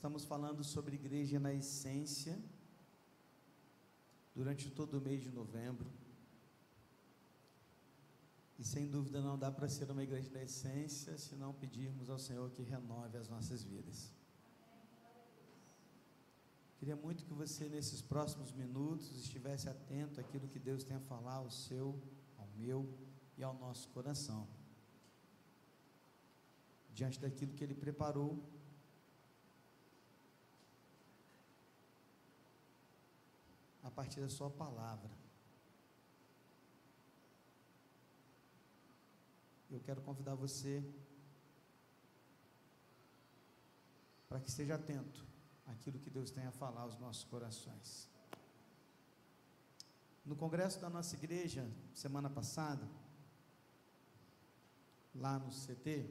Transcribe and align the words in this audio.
Estamos 0.00 0.24
falando 0.24 0.64
sobre 0.64 0.94
igreja 0.94 1.38
na 1.38 1.52
essência 1.52 2.34
durante 4.34 4.70
todo 4.70 4.96
o 4.96 5.00
mês 5.06 5.20
de 5.22 5.30
novembro. 5.30 5.90
E 8.58 8.64
sem 8.64 8.88
dúvida 8.88 9.20
não 9.20 9.38
dá 9.38 9.50
para 9.52 9.68
ser 9.68 9.90
uma 9.90 10.02
igreja 10.02 10.30
da 10.30 10.42
essência 10.42 11.18
se 11.18 11.34
não 11.36 11.52
pedirmos 11.52 12.08
ao 12.08 12.18
Senhor 12.18 12.50
que 12.50 12.62
renove 12.62 13.18
as 13.18 13.28
nossas 13.28 13.62
vidas. 13.62 14.10
Queria 16.78 16.96
muito 16.96 17.26
que 17.26 17.34
você, 17.34 17.68
nesses 17.68 18.00
próximos 18.00 18.52
minutos, 18.52 19.14
estivesse 19.24 19.68
atento 19.68 20.18
àquilo 20.18 20.48
que 20.48 20.58
Deus 20.58 20.82
tem 20.82 20.96
a 20.96 21.00
falar 21.00 21.34
ao 21.34 21.50
seu, 21.50 22.02
ao 22.38 22.48
meu 22.56 22.88
e 23.36 23.42
ao 23.42 23.52
nosso 23.52 23.86
coração. 23.90 24.48
Diante 26.94 27.20
daquilo 27.20 27.52
que 27.52 27.62
Ele 27.62 27.74
preparou 27.74 28.42
a 33.82 33.89
partir 34.00 34.20
da 34.22 34.30
Sua 34.30 34.48
palavra. 34.48 35.10
Eu 39.70 39.78
quero 39.80 40.00
convidar 40.00 40.34
você 40.34 40.82
para 44.26 44.40
que 44.40 44.48
esteja 44.48 44.76
atento 44.76 45.26
àquilo 45.66 45.98
que 45.98 46.08
Deus 46.08 46.30
tem 46.30 46.46
a 46.46 46.50
falar 46.50 46.80
aos 46.80 46.98
nossos 46.98 47.24
corações. 47.24 48.08
No 50.24 50.34
congresso 50.34 50.80
da 50.80 50.88
nossa 50.88 51.14
igreja, 51.14 51.70
semana 51.92 52.30
passada, 52.30 52.88
lá 55.14 55.38
no 55.38 55.50
CT, 55.50 56.08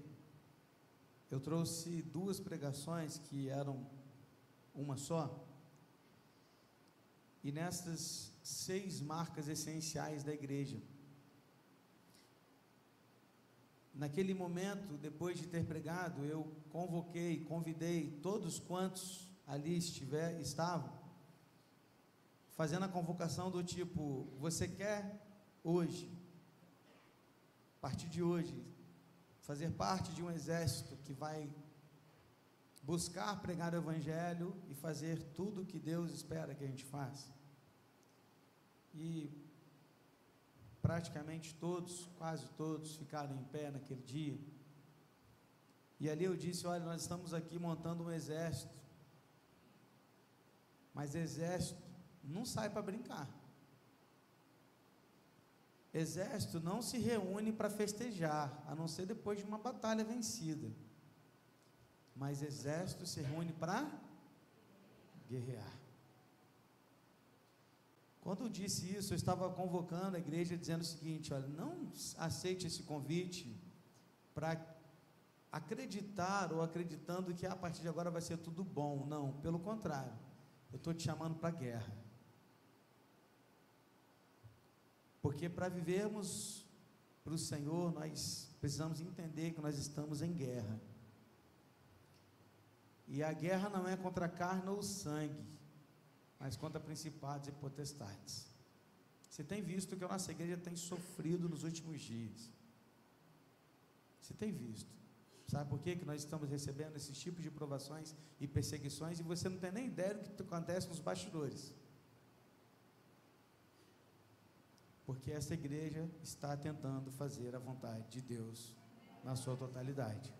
eu 1.32 1.40
trouxe 1.40 2.04
duas 2.04 2.40
pregações 2.40 3.18
que 3.18 3.50
eram 3.50 3.90
uma 4.76 4.96
só, 4.96 5.44
e 7.44 7.52
nessas 7.52 8.32
seis 8.44 9.02
marcas 9.02 9.48
essenciais 9.48 10.24
da 10.24 10.34
igreja. 10.34 10.82
Naquele 13.94 14.34
momento, 14.34 14.98
depois 14.98 15.38
de 15.38 15.48
ter 15.48 15.66
pregado, 15.66 16.26
eu 16.26 16.52
convoquei, 16.70 17.44
convidei 17.44 18.20
todos 18.22 18.60
quantos 18.60 19.30
ali 19.46 19.78
estiver, 19.78 20.40
estavam, 20.40 20.92
fazendo 22.52 22.86
a 22.86 22.90
convocação 22.90 23.50
do 23.50 23.64
tipo: 23.64 24.28
você 24.40 24.68
quer 24.68 25.20
hoje, 25.64 26.10
a 27.78 27.82
partir 27.82 28.08
de 28.08 28.22
hoje, 28.22 28.56
fazer 29.42 29.72
parte 29.72 30.14
de 30.14 30.22
um 30.22 30.32
exército 30.32 30.96
que 30.98 31.14
vai 31.14 31.50
buscar 32.90 33.40
pregar 33.40 33.72
o 33.76 33.78
Evangelho 33.78 34.48
e 34.68 34.74
fazer 34.74 35.18
tudo 35.36 35.62
o 35.62 35.66
que 35.72 35.78
Deus 35.78 36.12
espera 36.12 36.56
que 36.56 36.64
a 36.64 36.68
gente 36.68 36.84
faça. 36.84 37.32
E 38.96 39.32
praticamente 40.82 41.54
todos, 41.54 42.10
quase 42.18 42.50
todos, 42.62 42.96
ficaram 42.96 43.36
em 43.36 43.44
pé 43.44 43.70
naquele 43.70 44.02
dia. 44.02 44.40
E 46.00 46.10
ali 46.10 46.26
eu 46.26 46.36
disse: 46.36 46.66
Olha, 46.66 46.84
nós 46.84 47.04
estamos 47.04 47.32
aqui 47.32 47.60
montando 47.60 48.06
um 48.06 48.12
exército, 48.12 48.74
mas 50.92 51.14
exército 51.14 51.84
não 52.24 52.44
sai 52.44 52.72
para 52.72 52.82
brincar. 52.82 53.30
Exército 55.94 56.60
não 56.60 56.82
se 56.82 56.98
reúne 56.98 57.54
para 57.54 57.70
festejar, 57.70 58.64
a 58.66 58.74
não 58.74 58.88
ser 58.88 59.06
depois 59.06 59.38
de 59.38 59.46
uma 59.46 59.60
batalha 59.60 60.04
vencida 60.04 60.72
mas 62.20 62.44
exército 62.44 63.06
se 63.08 63.22
reúne 63.22 63.54
para 63.54 63.90
guerrear. 65.30 65.74
Quando 68.20 68.42
eu 68.44 68.50
disse 68.50 68.94
isso, 68.98 69.14
eu 69.14 69.16
estava 69.16 69.50
convocando 69.50 70.18
a 70.18 70.20
igreja 70.20 70.58
dizendo 70.58 70.82
o 70.82 70.86
seguinte: 70.86 71.34
olha, 71.34 71.48
não 71.48 71.90
aceite 72.18 72.68
esse 72.68 72.84
convite 72.84 73.58
para 74.36 74.50
acreditar 75.50 76.52
ou 76.52 76.62
acreditando 76.62 77.34
que 77.34 77.46
a 77.46 77.56
partir 77.56 77.82
de 77.82 77.88
agora 77.88 78.12
vai 78.12 78.22
ser 78.22 78.38
tudo 78.38 78.66
bom. 78.66 79.06
Não, 79.06 79.32
pelo 79.40 79.58
contrário, 79.58 80.14
eu 80.74 80.78
estou 80.78 80.94
te 80.94 81.04
chamando 81.04 81.36
para 81.36 81.50
a 81.50 81.54
guerra. 81.54 81.98
Porque 85.22 85.48
para 85.48 85.70
vivermos 85.70 86.66
para 87.24 87.34
o 87.34 87.38
Senhor, 87.38 87.94
nós 87.94 88.50
precisamos 88.60 89.00
entender 89.00 89.52
que 89.52 89.62
nós 89.62 89.78
estamos 89.78 90.22
em 90.22 90.34
guerra. 90.34 90.80
E 93.10 93.24
a 93.24 93.34
guerra 93.34 93.70
não 93.70 93.88
é 93.88 93.98
contra 93.98 94.26
a 94.26 94.30
carne 94.30 94.70
ou 94.70 94.84
sangue, 94.84 95.44
mas 96.40 96.56
contra 96.56 96.80
principados 96.80 97.48
e 97.48 97.52
potestades. 97.52 98.48
Você 99.28 99.44
tem 99.44 99.62
visto 99.64 99.98
que 99.98 100.04
a 100.04 100.08
nossa 100.08 100.32
igreja 100.32 100.58
tem 100.58 100.76
sofrido 100.76 101.50
nos 101.50 101.64
últimos 101.64 102.02
dias. 102.02 102.52
Você 104.22 104.34
tem 104.36 104.52
visto. 104.52 104.94
Sabe 105.48 105.68
por 105.68 105.80
quê? 105.80 105.96
que 105.96 106.06
nós 106.06 106.22
estamos 106.22 106.48
recebendo 106.48 106.96
esses 106.96 107.18
tipos 107.18 107.42
de 107.42 107.50
provações 107.50 108.16
e 108.40 108.48
perseguições 108.48 109.20
e 109.20 109.24
você 109.24 109.50
não 109.50 109.58
tem 109.58 109.72
nem 109.72 109.88
ideia 109.88 110.14
do 110.14 110.30
que 110.30 110.44
acontece 110.44 110.88
nos 110.88 111.00
bastidores? 111.00 111.74
Porque 115.04 115.32
essa 115.32 115.56
igreja 115.56 116.08
está 116.22 116.56
tentando 116.56 117.10
fazer 117.10 117.56
a 117.56 117.60
vontade 117.60 118.08
de 118.12 118.22
Deus 118.22 118.76
na 119.24 119.36
sua 119.36 119.58
totalidade. 119.58 120.32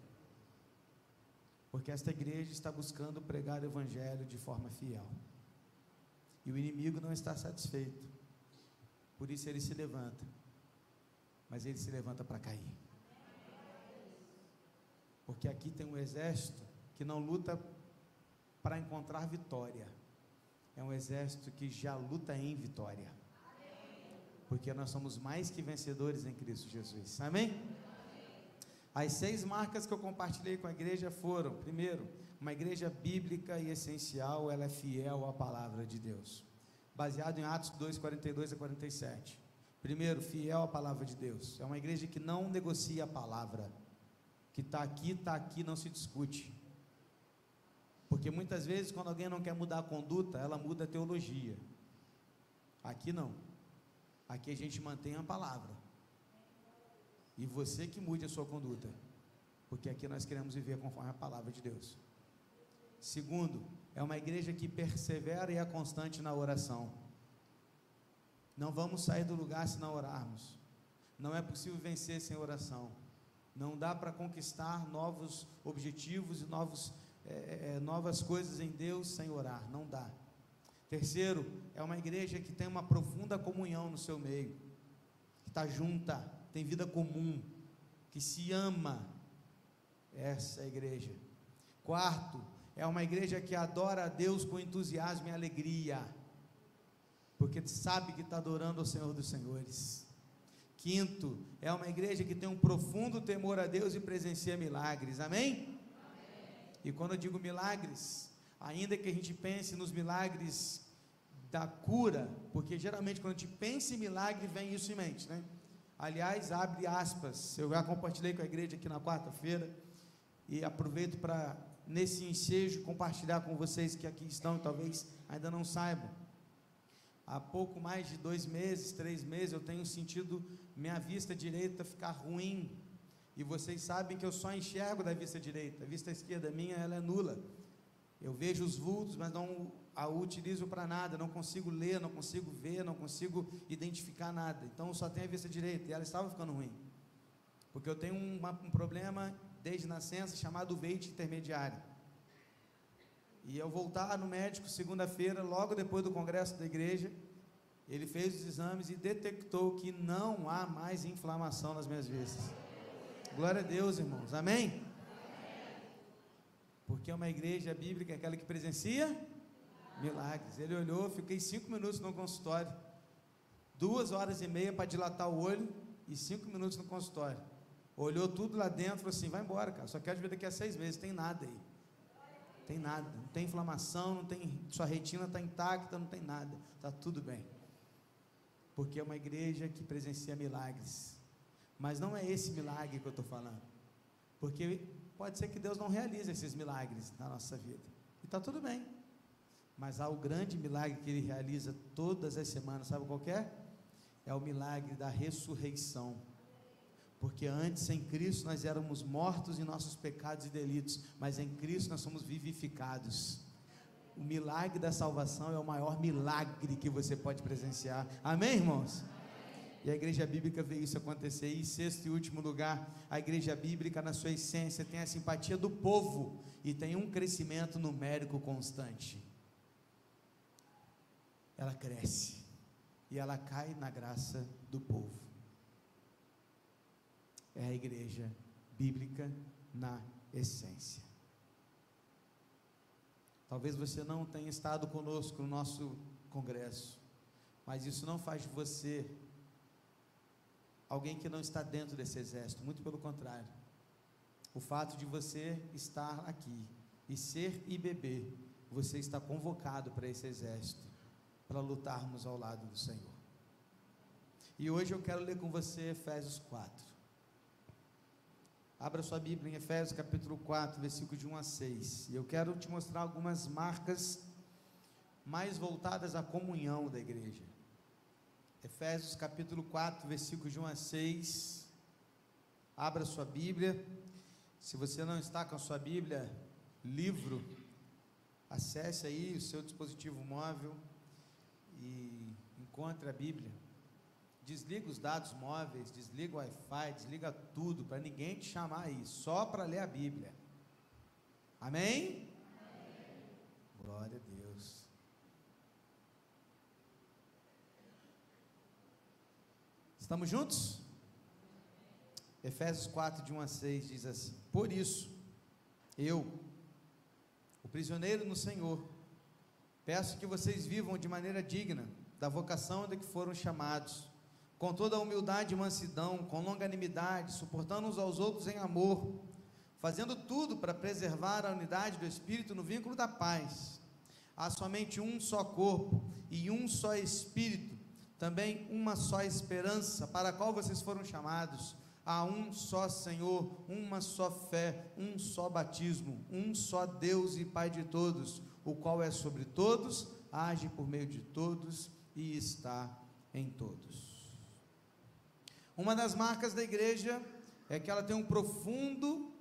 Porque 1.72 1.92
esta 1.92 2.12
igreja 2.12 2.52
está 2.52 2.72
buscando 2.72 3.22
pregar 3.22 3.62
o 3.62 3.66
Evangelho 3.66 4.26
de 4.26 4.38
forma 4.38 4.70
fiel. 4.70 5.08
E 6.46 6.52
o 6.52 6.58
inimigo 6.58 7.00
não 7.00 7.14
está 7.14 7.36
satisfeito. 7.36 8.04
Por 9.18 9.30
isso 9.30 9.48
ele 9.48 9.62
se 9.62 9.74
levanta. 9.74 10.26
Mas 11.50 11.66
ele 11.66 11.78
se 11.78 11.92
levanta 11.92 12.24
para 12.24 12.40
cair. 12.40 12.72
Porque 15.26 15.48
aqui 15.48 15.70
tem 15.70 15.86
um 15.86 15.98
exército 15.98 16.66
que 16.96 17.06
não 17.06 17.20
luta 17.20 17.60
para 18.64 18.80
encontrar 18.80 19.28
vitória. 19.28 19.88
É 20.76 20.84
um 20.84 20.92
exército 20.92 21.52
que 21.52 21.70
já 21.70 21.96
luta 21.96 22.36
em 22.36 22.56
vitória. 22.56 23.12
Porque 24.48 24.74
nós 24.74 24.90
somos 24.90 25.18
mais 25.18 25.52
que 25.52 25.62
vencedores 25.62 26.26
em 26.26 26.34
Cristo 26.34 26.68
Jesus. 26.68 27.22
Amém? 27.22 27.54
As 28.94 29.14
seis 29.14 29.44
marcas 29.44 29.86
que 29.86 29.94
eu 29.94 29.98
compartilhei 29.98 30.58
com 30.58 30.68
a 30.68 30.72
igreja 30.72 31.12
foram: 31.12 31.56
primeiro, 31.56 32.08
uma 32.40 32.54
igreja 32.54 32.90
bíblica 32.90 33.60
e 33.60 33.70
essencial, 33.70 34.50
ela 34.50 34.66
é 34.66 34.70
fiel 34.70 35.26
à 35.26 35.34
palavra 35.34 35.86
de 35.86 36.00
Deus, 36.00 36.46
baseado 36.96 37.38
em 37.38 37.44
Atos 37.44 37.70
2, 37.72 37.98
42 37.98 38.54
a 38.54 38.56
47. 38.56 39.40
Primeiro, 39.82 40.22
fiel 40.22 40.64
à 40.64 40.68
palavra 40.68 41.06
de 41.06 41.16
Deus, 41.16 41.60
é 41.60 41.66
uma 41.66 41.78
igreja 41.78 42.08
que 42.08 42.20
não 42.20 42.50
negocia 42.50 43.06
a 43.06 43.08
palavra, 43.08 43.72
que 44.52 44.62
está 44.62 44.82
aqui, 44.84 45.12
está 45.12 45.36
aqui, 45.36 45.64
não 45.64 45.76
se 45.76 45.90
discute. 45.90 46.54
Porque 48.10 48.32
muitas 48.32 48.66
vezes, 48.66 48.92
quando 48.92 49.08
alguém 49.08 49.30
não 49.30 49.42
quer 49.42 49.54
mudar 49.54 49.80
a 49.80 49.84
conduta, 49.84 50.40
ela 50.40 50.58
muda 50.58 50.86
a 50.86 50.88
teologia. 50.88 51.56
Aqui 52.84 53.14
não. 53.14 53.36
Aqui 54.28 54.52
a 54.52 54.58
gente 54.58 54.82
mantém 54.82 55.16
a 55.16 55.24
palavra. 55.24 55.79
E 57.40 57.46
você 57.46 57.88
que 57.88 58.02
mude 58.02 58.26
a 58.26 58.30
sua 58.30 58.46
conduta, 58.46 58.90
porque 59.70 59.90
aqui 59.90 60.10
nós 60.10 60.26
queremos 60.26 60.54
viver 60.54 60.78
conforme 60.78 61.10
a 61.10 61.14
palavra 61.14 61.50
de 61.50 61.62
Deus. 61.62 61.98
Segundo, 63.00 63.66
é 63.96 64.04
uma 64.04 64.18
igreja 64.18 64.52
que 64.52 64.68
persevera 64.68 65.50
e 65.50 65.56
é 65.56 65.64
constante 65.64 66.22
na 66.22 66.34
oração. 66.34 66.92
Não 68.58 68.74
vamos 68.74 69.06
sair 69.06 69.24
do 69.24 69.36
lugar 69.36 69.66
se 69.70 69.80
não 69.80 69.94
orarmos. 69.94 70.60
Não 71.18 71.34
é 71.34 71.42
possível 71.42 71.80
vencer 71.80 72.20
sem 72.20 72.36
oração. 72.36 72.92
Não 73.56 73.78
dá 73.78 73.96
para 73.96 74.12
conquistar 74.12 74.86
novos 74.90 75.48
objetivos 75.64 76.42
e 76.42 76.46
novos, 76.46 76.94
é, 77.26 77.76
é, 77.76 77.80
novas 77.80 78.22
coisas 78.22 78.60
em 78.60 78.70
Deus 78.70 79.08
sem 79.08 79.30
orar. 79.30 79.66
Não 79.72 79.88
dá. 79.88 80.12
Terceiro, 80.90 81.50
é 81.74 81.82
uma 81.82 81.98
igreja 81.98 82.42
que 82.42 82.52
tem 82.52 82.68
uma 82.68 82.84
profunda 82.84 83.40
comunhão 83.40 83.90
no 83.90 83.98
seu 83.98 84.20
meio, 84.20 84.58
que 85.42 85.48
está 85.48 85.66
junta, 85.68 86.38
tem 86.52 86.66
vida 86.66 86.86
comum, 86.86 87.42
que 88.12 88.20
se 88.20 88.52
ama. 88.52 89.08
Essa 90.14 90.62
é 90.62 90.64
a 90.64 90.68
igreja. 90.68 91.12
Quarto, 91.84 92.44
é 92.76 92.86
uma 92.86 93.04
igreja 93.04 93.42
que 93.42 93.56
adora 93.56 94.06
a 94.06 94.08
Deus 94.08 94.46
com 94.46 94.60
entusiasmo 94.60 95.28
e 95.28 95.32
alegria, 95.32 96.04
porque 97.38 97.66
sabe 97.68 98.14
que 98.14 98.22
está 98.22 98.38
adorando 98.38 98.82
o 98.82 98.86
Senhor 98.86 99.14
dos 99.14 99.30
Senhores. 99.30 100.08
Quinto, 100.78 101.46
é 101.62 101.72
uma 101.74 101.88
igreja 101.88 102.24
que 102.24 102.34
tem 102.34 102.48
um 102.48 102.58
profundo 102.58 103.20
temor 103.20 103.60
a 103.60 103.68
Deus 103.68 103.96
e 103.96 104.00
presencia 104.00 104.56
milagres, 104.56 105.20
amém? 105.20 105.54
amém? 105.54 105.80
E 106.86 106.92
quando 106.92 107.12
eu 107.12 107.18
digo 107.18 107.38
milagres, 107.38 108.30
ainda 108.60 108.98
que 108.98 109.10
a 109.10 109.14
gente 109.14 109.34
pense 109.34 109.76
nos 109.76 109.92
milagres 109.92 110.86
da 111.52 111.68
cura, 111.68 112.30
porque 112.54 112.78
geralmente 112.78 113.20
quando 113.20 113.36
a 113.36 113.38
gente 113.38 113.54
pensa 113.58 113.94
em 113.94 113.98
milagre, 113.98 114.48
vem 114.48 114.74
isso 114.74 114.92
em 114.92 114.96
mente, 114.96 115.28
né? 115.28 115.44
Aliás, 116.00 116.50
abre 116.54 116.88
aspas, 116.88 117.58
eu 117.58 117.70
já 117.72 117.84
compartilhei 117.84 118.34
com 118.34 118.42
a 118.42 118.46
igreja 118.46 118.78
aqui 118.78 118.88
na 118.88 119.02
quarta-feira 119.02 119.70
e 120.48 120.64
aproveito 120.64 121.18
para 121.20 121.58
nesse 121.86 122.24
ensejo 122.24 122.84
compartilhar 122.84 123.42
com 123.42 123.58
vocês 123.58 123.96
que 123.96 124.08
aqui 124.08 124.26
estão 124.26 124.56
e 124.56 124.60
talvez 124.60 125.06
ainda 125.28 125.52
não 125.52 125.66
saibam. 125.66 126.10
Há 127.28 127.38
pouco 127.38 127.82
mais 127.82 128.08
de 128.08 128.16
dois 128.16 128.46
meses, 128.46 128.94
três 128.94 129.26
meses, 129.26 129.52
eu 129.52 129.60
tenho 129.60 129.86
sentido 129.86 130.42
minha 130.74 130.98
vista 130.98 131.36
direita 131.36 131.84
ficar 131.84 132.12
ruim. 132.12 132.82
E 133.36 133.44
vocês 133.44 133.82
sabem 133.82 134.18
que 134.18 134.26
eu 134.26 134.32
só 134.32 134.54
enxergo 134.54 135.04
da 135.04 135.14
vista 135.14 135.38
direita. 135.38 135.84
A 135.84 135.88
vista 135.88 136.12
esquerda 136.12 136.50
minha, 136.50 136.76
ela 136.76 136.96
é 136.96 137.02
nula. 137.02 137.38
Eu 138.22 138.32
vejo 138.32 138.64
os 138.64 138.78
vultos, 138.78 139.18
mas 139.18 139.34
não 139.34 139.70
a 139.96 140.08
utilizo 140.08 140.68
para 140.68 140.88
nada. 140.88 141.18
Não 141.18 141.30
consigo 141.30 141.70
ler, 141.70 142.00
não 142.00 142.10
consigo 142.10 142.52
ver, 142.52 142.84
não 142.84 142.96
consigo 142.96 143.52
identificar 143.70 144.32
nada. 144.32 144.66
Então, 144.66 144.94
só 144.94 145.10
tenho 145.10 145.28
a 145.28 145.30
vista 145.30 145.50
direita. 145.50 145.90
E 145.90 145.94
ela 145.94 146.04
estava 146.04 146.30
ficando 146.30 146.54
ruim. 146.54 146.72
Porque 147.72 147.90
eu 147.90 147.96
tenho 147.96 148.16
um 148.16 148.72
problema 148.72 149.34
desde 149.64 149.88
nascença 149.88 150.36
chamado 150.36 150.76
veite 150.76 151.10
intermediário. 151.10 151.82
E 153.44 153.58
eu 153.58 153.70
voltar 153.70 154.18
no 154.18 154.28
médico 154.28 154.70
segunda-feira, 154.70 155.42
logo 155.42 155.74
depois 155.76 156.04
do 156.04 156.12
congresso 156.12 156.58
da 156.58 156.66
igreja, 156.66 157.12
ele 157.88 158.06
fez 158.06 158.36
os 158.36 158.46
exames 158.46 158.90
e 158.90 158.96
detectou 158.96 159.76
que 159.76 159.92
não 159.92 160.48
há 160.48 160.68
mais 160.68 161.06
inflamação 161.06 161.74
nas 161.74 161.88
minhas 161.88 162.08
vistas. 162.08 162.46
Glória 163.36 163.62
a 163.62 163.64
Deus, 163.64 163.98
irmãos. 163.98 164.34
Amém? 164.34 164.84
Porque 166.86 167.10
é 167.10 167.16
uma 167.16 167.30
igreja 167.30 167.74
bíblica, 167.74 168.14
aquela 168.14 168.38
que 168.38 168.46
presencia 168.46 169.08
milagres. 170.02 170.58
Ele 170.60 170.76
olhou, 170.76 171.10
fiquei 171.10 171.40
cinco 171.40 171.72
minutos 171.72 172.00
no 172.00 172.14
consultório, 172.14 172.72
duas 173.76 174.12
horas 174.12 174.42
e 174.42 174.48
meia 174.48 174.74
para 174.74 174.86
dilatar 174.86 175.30
o 175.30 175.40
olho 175.40 175.68
e 176.08 176.16
cinco 176.16 176.46
minutos 176.48 176.78
no 176.78 176.84
consultório. 176.84 177.40
Olhou 177.96 178.28
tudo 178.28 178.58
lá 178.58 178.70
dentro, 178.70 179.00
falou 179.00 179.10
assim: 179.10 179.30
vai 179.30 179.42
embora, 179.42 179.72
cara. 179.72 179.88
Só 179.88 180.00
quero 180.00 180.20
ver 180.20 180.30
daqui 180.30 180.46
a 180.46 180.52
seis 180.52 180.76
meses. 180.76 180.98
Tem 180.98 181.12
nada 181.12 181.46
aí. 181.46 181.60
Tem 182.66 182.78
nada. 182.78 183.10
Não 183.12 183.28
tem 183.28 183.46
inflamação, 183.46 184.16
não 184.16 184.26
tem. 184.26 184.58
Sua 184.70 184.86
retina 184.86 185.26
está 185.26 185.42
intacta, 185.42 186.00
não 186.00 186.08
tem 186.08 186.22
nada. 186.22 186.56
Está 186.78 186.92
tudo 186.92 187.22
bem. 187.22 187.44
Porque 188.76 189.00
é 189.00 189.04
uma 189.04 189.18
igreja 189.18 189.68
que 189.68 189.84
presencia 189.84 190.36
milagres. 190.36 191.20
Mas 191.78 192.00
não 192.00 192.16
é 192.16 192.26
esse 192.26 192.52
milagre 192.52 193.00
que 193.00 193.06
eu 193.06 193.10
estou 193.10 193.26
falando. 193.26 193.62
Porque 194.40 194.80
pode 195.18 195.38
ser 195.38 195.50
que 195.50 195.60
Deus 195.60 195.78
não 195.78 195.90
realize 195.90 196.32
esses 196.32 196.54
milagres 196.54 197.14
na 197.20 197.28
nossa 197.28 197.58
vida. 197.58 197.84
E 198.24 198.26
está 198.26 198.40
tudo 198.40 198.62
bem. 198.62 198.86
Mas 199.80 200.02
há 200.02 200.10
o 200.10 200.18
grande 200.18 200.58
milagre 200.58 201.00
que 201.02 201.10
ele 201.10 201.26
realiza 201.26 201.74
todas 201.96 202.38
as 202.38 202.50
semanas, 202.50 202.88
sabe 202.88 203.06
qual 203.06 203.22
é? 203.28 203.50
É 204.26 204.34
o 204.34 204.42
milagre 204.42 204.94
da 204.94 205.08
ressurreição. 205.08 206.18
Porque 207.18 207.48
antes 207.48 207.90
em 207.90 208.02
Cristo 208.04 208.46
nós 208.46 208.66
éramos 208.66 209.02
mortos 209.02 209.58
em 209.58 209.64
nossos 209.64 209.96
pecados 209.96 210.46
e 210.46 210.50
delitos, 210.50 211.06
mas 211.18 211.40
em 211.40 211.48
Cristo 211.56 211.92
nós 211.92 212.02
somos 212.02 212.24
vivificados. 212.24 213.40
O 214.18 214.24
milagre 214.24 214.80
da 214.80 214.92
salvação 214.92 215.54
é 215.54 215.58
o 215.58 215.64
maior 215.64 215.98
milagre 216.02 216.76
que 216.76 216.90
você 216.90 217.16
pode 217.16 217.42
presenciar. 217.42 218.06
Amém, 218.22 218.56
irmãos? 218.56 219.02
E 219.86 219.90
a 219.90 219.96
igreja 219.96 220.28
bíblica 220.28 220.62
vê 220.62 220.78
isso 220.78 220.98
acontecer. 220.98 221.48
E 221.48 221.64
sexto 221.64 222.06
e 222.06 222.10
último 222.10 222.42
lugar, 222.42 223.08
a 223.10 223.18
igreja 223.18 223.56
bíblica, 223.56 224.02
na 224.02 224.12
sua 224.12 224.32
essência, 224.32 224.84
tem 224.84 225.00
a 225.00 225.08
simpatia 225.08 225.58
do 225.58 225.70
povo 225.70 226.44
e 226.66 226.74
tem 226.74 226.98
um 226.98 227.10
crescimento 227.10 227.80
numérico 227.80 228.42
constante. 228.42 229.29
Ela 231.62 231.74
cresce 231.74 232.34
e 233.12 233.20
ela 233.24 233.38
cai 233.38 233.70
na 233.76 233.90
graça 233.90 234.40
do 234.72 234.80
povo 234.80 235.30
é 237.60 237.66
a 237.66 237.74
igreja 237.74 238.32
bíblica 238.78 239.30
na 239.74 240.02
essência. 240.34 241.04
Talvez 243.50 243.76
você 243.76 244.02
não 244.04 244.26
tenha 244.26 244.50
estado 244.50 244.88
conosco 244.88 245.42
no 245.42 245.48
nosso 245.48 245.98
congresso, 246.30 246.98
mas 247.66 247.86
isso 247.86 248.06
não 248.06 248.18
faz 248.18 248.44
de 248.44 248.50
você 248.50 248.96
alguém 250.88 251.18
que 251.18 251.28
não 251.28 251.42
está 251.42 251.62
dentro 251.62 251.98
desse 251.98 252.18
exército, 252.18 252.64
muito 252.64 252.82
pelo 252.82 252.98
contrário. 252.98 253.48
O 254.54 254.62
fato 254.62 254.96
de 254.96 255.06
você 255.06 255.62
estar 255.74 256.20
aqui 256.28 256.66
e 257.10 257.18
ser 257.18 257.64
e 257.68 257.78
beber, 257.78 258.38
você 258.72 259.00
está 259.00 259.20
convocado 259.20 259.92
para 259.92 260.08
esse 260.08 260.26
exército, 260.26 260.84
para 261.50 261.62
lutarmos 261.62 262.28
ao 262.28 262.38
lado 262.38 262.68
do 262.68 262.78
Senhor. 262.78 263.18
E 264.60 264.70
hoje 264.70 264.94
eu 264.94 265.02
quero 265.02 265.24
ler 265.24 265.36
com 265.36 265.50
você 265.50 265.90
Efésios 265.90 266.38
4. 266.38 266.86
Abra 268.80 269.02
sua 269.02 269.20
Bíblia 269.20 269.54
em 269.54 269.56
Efésios 269.56 269.98
capítulo 269.98 270.38
4, 270.38 270.80
versículo 270.80 271.18
de 271.18 271.26
1 271.26 271.36
a 271.36 271.42
6. 271.42 272.10
E 272.10 272.16
eu 272.16 272.24
quero 272.24 272.56
te 272.56 272.70
mostrar 272.70 273.02
algumas 273.02 273.48
marcas 273.48 274.20
mais 275.26 275.58
voltadas 275.58 276.14
à 276.14 276.22
comunhão 276.22 276.88
da 276.88 277.00
igreja. 277.00 277.44
Efésios 278.64 279.16
capítulo 279.16 279.64
4, 279.64 280.08
versículo 280.08 280.52
de 280.52 280.60
1 280.60 280.68
a 280.68 280.76
6. 280.76 281.68
Abra 282.78 283.06
sua 283.06 283.26
Bíblia. 283.26 283.88
Se 284.60 284.78
você 284.78 285.04
não 285.04 285.18
está 285.18 285.44
com 285.44 285.56
a 285.56 285.60
sua 285.60 285.80
Bíblia, 285.80 286.32
livro, 286.86 287.44
acesse 288.48 289.08
aí 289.08 289.36
o 289.36 289.42
seu 289.42 289.64
dispositivo 289.64 290.24
móvel 290.24 290.78
e 291.80 292.36
encontre 292.58 293.10
a 293.10 293.14
Bíblia. 293.14 293.52
Desliga 294.44 294.90
os 294.90 294.98
dados 294.98 295.34
móveis, 295.34 295.92
desliga 295.92 296.36
o 296.36 296.40
Wi-Fi, 296.40 296.94
desliga 296.94 297.32
tudo, 297.32 297.86
para 297.86 298.00
ninguém 298.00 298.36
te 298.36 298.46
chamar 298.46 298.86
aí, 298.86 299.06
só 299.06 299.46
para 299.46 299.64
ler 299.66 299.80
a 299.80 299.88
Bíblia. 299.88 300.34
Amém? 301.60 302.30
Amém? 302.60 303.30
Glória 303.78 304.18
a 304.18 304.20
Deus. 304.20 304.86
Estamos 310.00 310.30
juntos? 310.30 310.82
Efésios 312.44 312.88
4, 312.88 313.24
de 313.24 313.34
1 313.34 313.42
a 313.42 313.48
6 313.48 313.88
diz 313.90 314.06
assim: 314.06 314.34
Por 314.52 314.72
isso, 314.72 315.16
eu, 315.98 316.40
o 317.62 317.68
prisioneiro 317.68 318.26
no 318.26 318.36
Senhor, 318.36 318.90
peço 319.90 320.20
que 320.20 320.28
vocês 320.28 320.68
vivam 320.68 321.00
de 321.00 321.08
maneira 321.08 321.42
digna 321.42 321.90
da 322.20 322.30
vocação 322.30 322.88
da 322.88 322.96
que 322.96 323.04
foram 323.04 323.34
chamados 323.34 324.08
com 324.60 324.72
toda 324.72 324.96
a 324.96 325.00
humildade 325.00 325.56
e 325.56 325.58
mansidão, 325.58 326.20
com 326.20 326.42
longanimidade, 326.42 327.34
suportando 327.34 327.88
uns 327.88 327.98
aos 327.98 328.20
outros 328.20 328.48
em 328.48 328.60
amor, 328.60 329.20
fazendo 329.80 330.16
tudo 330.16 330.58
para 330.58 330.76
preservar 330.76 331.44
a 331.44 331.54
unidade 331.54 331.98
do 331.98 332.06
Espírito 332.06 332.54
no 332.54 332.62
vínculo 332.62 332.96
da 332.96 333.08
paz. 333.08 333.82
Há 334.38 334.52
somente 334.52 335.02
um 335.02 335.20
só 335.20 335.44
corpo 335.44 336.04
e 336.30 336.52
um 336.52 336.68
só 336.68 336.94
Espírito, 336.94 337.76
também 338.20 338.68
uma 338.70 338.96
só 338.96 339.24
esperança 339.24 340.06
para 340.06 340.30
a 340.30 340.34
qual 340.34 340.54
vocês 340.54 340.84
foram 340.84 341.04
chamados. 341.04 341.76
Há 342.06 342.24
um 342.26 342.54
só 342.54 342.88
Senhor, 342.90 343.66
uma 343.68 344.02
só 344.02 344.30
fé, 344.30 344.92
um 344.96 345.18
só 345.18 345.50
batismo, 345.50 346.24
um 346.30 346.54
só 346.54 346.86
Deus 346.86 347.38
e 347.38 347.44
Pai 347.44 347.72
de 347.72 347.84
todos, 347.86 348.40
o 348.64 348.76
qual 348.76 349.02
é 349.02 349.12
sobre 349.12 349.46
todos, 349.46 350.08
age 350.32 350.70
por 350.70 350.88
meio 350.88 351.06
de 351.06 351.20
todos 351.20 351.90
e 352.16 352.38
está 352.38 352.90
em 353.34 353.50
todos. 353.50 354.30
Uma 355.76 355.96
das 355.96 356.14
marcas 356.14 356.54
da 356.54 356.64
igreja 356.64 357.22
é 357.70 357.80
que 357.80 357.90
ela 357.90 358.04
tem 358.04 358.16
um 358.16 358.26
profundo, 358.26 359.32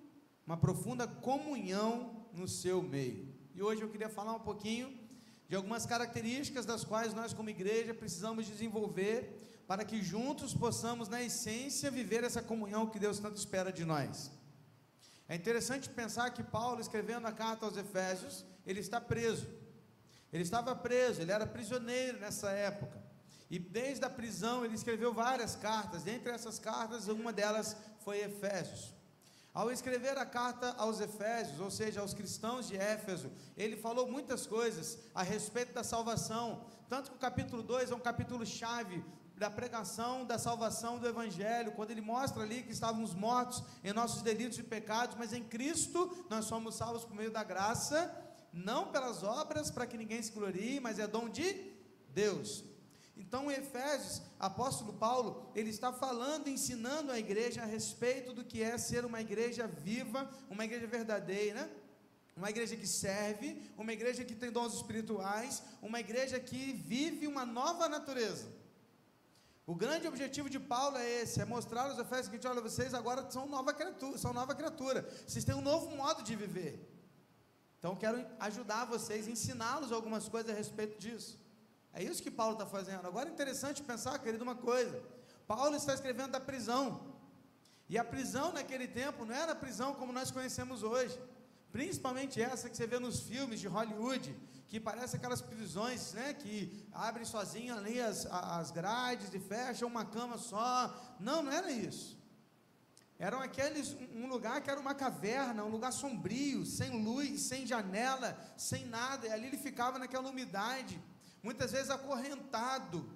uma 0.47 0.57
profunda 0.57 1.07
comunhão 1.07 2.27
no 2.33 2.47
seu 2.47 2.83
meio. 2.83 3.35
E 3.55 3.63
hoje 3.63 3.83
eu 3.83 3.89
queria 3.89 4.09
falar 4.09 4.35
um 4.35 4.41
pouquinho 4.41 4.97
de 5.49 5.57
algumas 5.57 5.87
características 5.87 6.67
das 6.67 6.85
quais 6.85 7.15
nós, 7.15 7.33
como 7.33 7.51
igreja, 7.51 7.95
precisamos 7.95 8.47
desenvolver 8.47 9.65
para 9.67 9.85
que 9.85 10.03
juntos 10.03 10.55
possamos, 10.55 11.09
na 11.09 11.23
essência, 11.23 11.91
viver 11.91 12.23
essa 12.23 12.41
comunhão 12.41 12.87
que 12.87 12.99
Deus 12.99 13.19
tanto 13.19 13.37
espera 13.37 13.73
de 13.73 13.85
nós. 13.85 14.31
É 15.29 15.35
interessante 15.35 15.89
pensar 15.91 16.31
que 16.31 16.43
Paulo, 16.43 16.81
escrevendo 16.81 17.27
a 17.27 17.33
carta 17.33 17.67
aos 17.67 17.77
Efésios, 17.77 18.47
ele 18.69 18.81
está 18.81 19.01
preso. 19.01 19.49
Ele 20.31 20.43
estava 20.43 20.77
preso, 20.77 21.23
ele 21.23 21.33
era 21.33 21.47
prisioneiro 21.47 22.21
nessa 22.21 22.51
época. 22.51 23.03
E 23.51 23.59
desde 23.59 24.05
a 24.05 24.11
prisão 24.11 24.63
ele 24.63 24.75
escreveu 24.75 25.13
várias 25.13 25.57
cartas, 25.57 26.03
dentre 26.03 26.31
essas 26.31 26.59
cartas, 26.59 27.09
uma 27.09 27.33
delas 27.33 27.75
foi 28.05 28.19
Efésios. 28.19 28.93
Ao 29.55 29.73
escrever 29.73 30.19
a 30.19 30.27
carta 30.27 30.75
aos 30.77 31.01
Efésios, 31.01 31.59
ou 31.59 31.71
seja, 31.71 32.01
aos 32.03 32.13
cristãos 32.13 32.69
de 32.69 32.77
Éfeso, 32.77 33.33
ele 33.57 33.77
falou 33.77 34.07
muitas 34.07 34.47
coisas 34.47 34.99
a 35.15 35.23
respeito 35.23 35.73
da 35.73 35.83
salvação, 35.83 36.67
tanto 36.91 37.11
que 37.11 37.17
o 37.17 37.19
capítulo 37.19 37.63
2 37.63 37.91
é 37.91 37.95
um 37.95 38.01
capítulo 38.01 38.45
chave 38.45 39.03
da 39.39 39.49
pregação 39.49 40.25
da 40.25 40.37
salvação 40.37 40.99
do 40.99 41.07
Evangelho, 41.07 41.73
quando 41.73 41.93
ele 41.93 42.01
mostra 42.01 42.43
ali 42.43 42.63
que 42.63 42.73
estávamos 42.73 43.15
mortos 43.15 43.63
em 43.83 43.93
nossos 43.93 44.21
delitos 44.21 44.59
e 44.59 44.63
pecados, 44.63 45.17
mas 45.17 45.33
em 45.33 45.43
Cristo 45.43 46.27
nós 46.29 46.45
somos 46.45 46.75
salvos 46.75 47.05
por 47.05 47.15
meio 47.15 47.31
da 47.31 47.45
graça, 47.45 48.15
não 48.52 48.90
pelas 48.90 49.23
obras 49.23 49.71
para 49.71 49.87
que 49.87 49.97
ninguém 49.97 50.23
se 50.23 50.33
glorie, 50.33 50.81
mas 50.81 50.99
é 50.99 51.07
dom 51.07 51.28
de 51.28 51.73
Deus. 52.09 52.64
Então, 53.17 53.50
em 53.50 53.55
Efésios, 53.55 54.23
apóstolo 54.38 54.93
Paulo, 54.93 55.50
ele 55.55 55.71
está 55.71 55.93
falando, 55.93 56.49
ensinando 56.49 57.11
a 57.11 57.19
igreja 57.19 57.62
a 57.62 57.67
respeito 57.67 58.33
do 58.33 58.45
que 58.45 58.62
é 58.62 58.78
ser 58.78 59.05
uma 59.05 59.21
igreja 59.21 59.67
viva, 59.67 60.31
uma 60.49 60.64
igreja 60.64 60.87
verdadeira, 60.87 61.69
uma 62.37 62.49
igreja 62.49 62.76
que 62.76 62.87
serve, 62.87 63.61
uma 63.76 63.93
igreja 63.93 64.25
que 64.25 64.37
tem 64.37 64.52
dons 64.52 64.75
espirituais, 64.75 65.62
uma 65.83 65.99
igreja 65.99 66.38
que 66.38 66.73
vive 66.73 67.26
uma 67.26 67.45
nova 67.45 67.88
natureza. 67.88 68.47
O 69.67 69.75
grande 69.75 70.07
objetivo 70.07 70.49
de 70.49 70.61
Paulo 70.61 70.97
é 70.97 71.23
esse, 71.23 71.40
é 71.40 71.45
mostrar 71.45 71.90
aos 71.90 71.99
Efésios 71.99 72.28
que, 72.28 72.47
olha, 72.47 72.61
vocês 72.61 72.95
agora 72.95 73.28
são 73.31 73.47
nova 73.49 73.75
criatura, 73.75 74.17
são 74.17 74.33
nova 74.33 74.55
criatura, 74.55 75.07
vocês 75.26 75.45
têm 75.45 75.57
um 75.57 75.61
novo 75.61 75.95
modo 75.95 76.23
de 76.23 76.37
viver. 76.37 76.98
Então 77.79 77.95
quero 77.95 78.27
ajudar 78.41 78.85
vocês, 78.85 79.29
ensiná-los 79.29 79.93
algumas 79.93 80.29
coisas 80.29 80.51
a 80.51 80.55
respeito 80.55 80.99
disso. 80.99 81.39
É 81.93 82.03
isso 82.03 82.23
que 82.23 82.31
Paulo 82.31 82.55
está 82.55 82.67
fazendo. 82.67 83.07
Agora 83.07 83.29
é 83.29 83.33
interessante 83.33 83.83
pensar, 83.83 84.19
querido, 84.19 84.43
uma 84.43 84.57
coisa. 84.57 85.03
Paulo 85.47 85.75
está 85.77 85.95
escrevendo 85.95 86.33
da 86.33 86.41
prisão. 86.41 87.17
E 87.89 87.97
a 87.97 88.05
prisão 88.05 88.53
naquele 88.53 88.87
tempo 88.87 89.25
não 89.25 89.35
era 89.35 89.53
a 89.53 89.57
prisão 89.57 89.95
como 89.95 90.13
nós 90.13 90.31
conhecemos 90.31 90.83
hoje. 90.83 91.19
Principalmente 91.73 92.43
essa 92.43 92.69
que 92.69 92.77
você 92.77 92.87
vê 92.87 92.99
nos 92.99 93.21
filmes 93.21 93.61
de 93.61 93.69
Hollywood, 93.69 94.37
que 94.67 94.79
parece 94.79 95.17
aquelas 95.17 95.41
prisões, 95.41 96.13
né, 96.13 96.35
que 96.35 96.87
abrem 96.93 97.25
sozinho 97.25 97.75
ali 97.75 98.01
as, 98.01 98.27
as 98.27 98.71
grades 98.71 99.33
e 99.33 99.39
fecham 99.39 99.89
uma 99.89 100.05
cama 100.05 100.37
só. 100.37 101.17
Não, 101.19 101.43
não 101.43 101.53
era 101.53 101.71
isso. 101.71 102.18
Eram 103.19 103.41
aqueles, 103.41 103.97
um 104.15 104.29
lugar 104.29 104.61
que 104.63 104.71
era 104.71 104.79
uma 104.79 104.95
caverna, 104.95 105.65
um 105.65 105.69
lugar 105.69 105.93
sombrio, 105.93 106.65
sem 106.65 107.03
luz, 107.03 107.43
sem 107.43 107.67
janela, 107.67 108.39
sem 108.57 108.87
nada, 108.87 109.27
e 109.27 109.33
ali 109.33 109.49
ele 109.49 109.59
ficava 109.59 109.99
naquela 109.99 110.29
umidade, 110.29 111.03
muitas 111.43 111.73
vezes 111.73 111.91
acorrentado, 111.91 113.11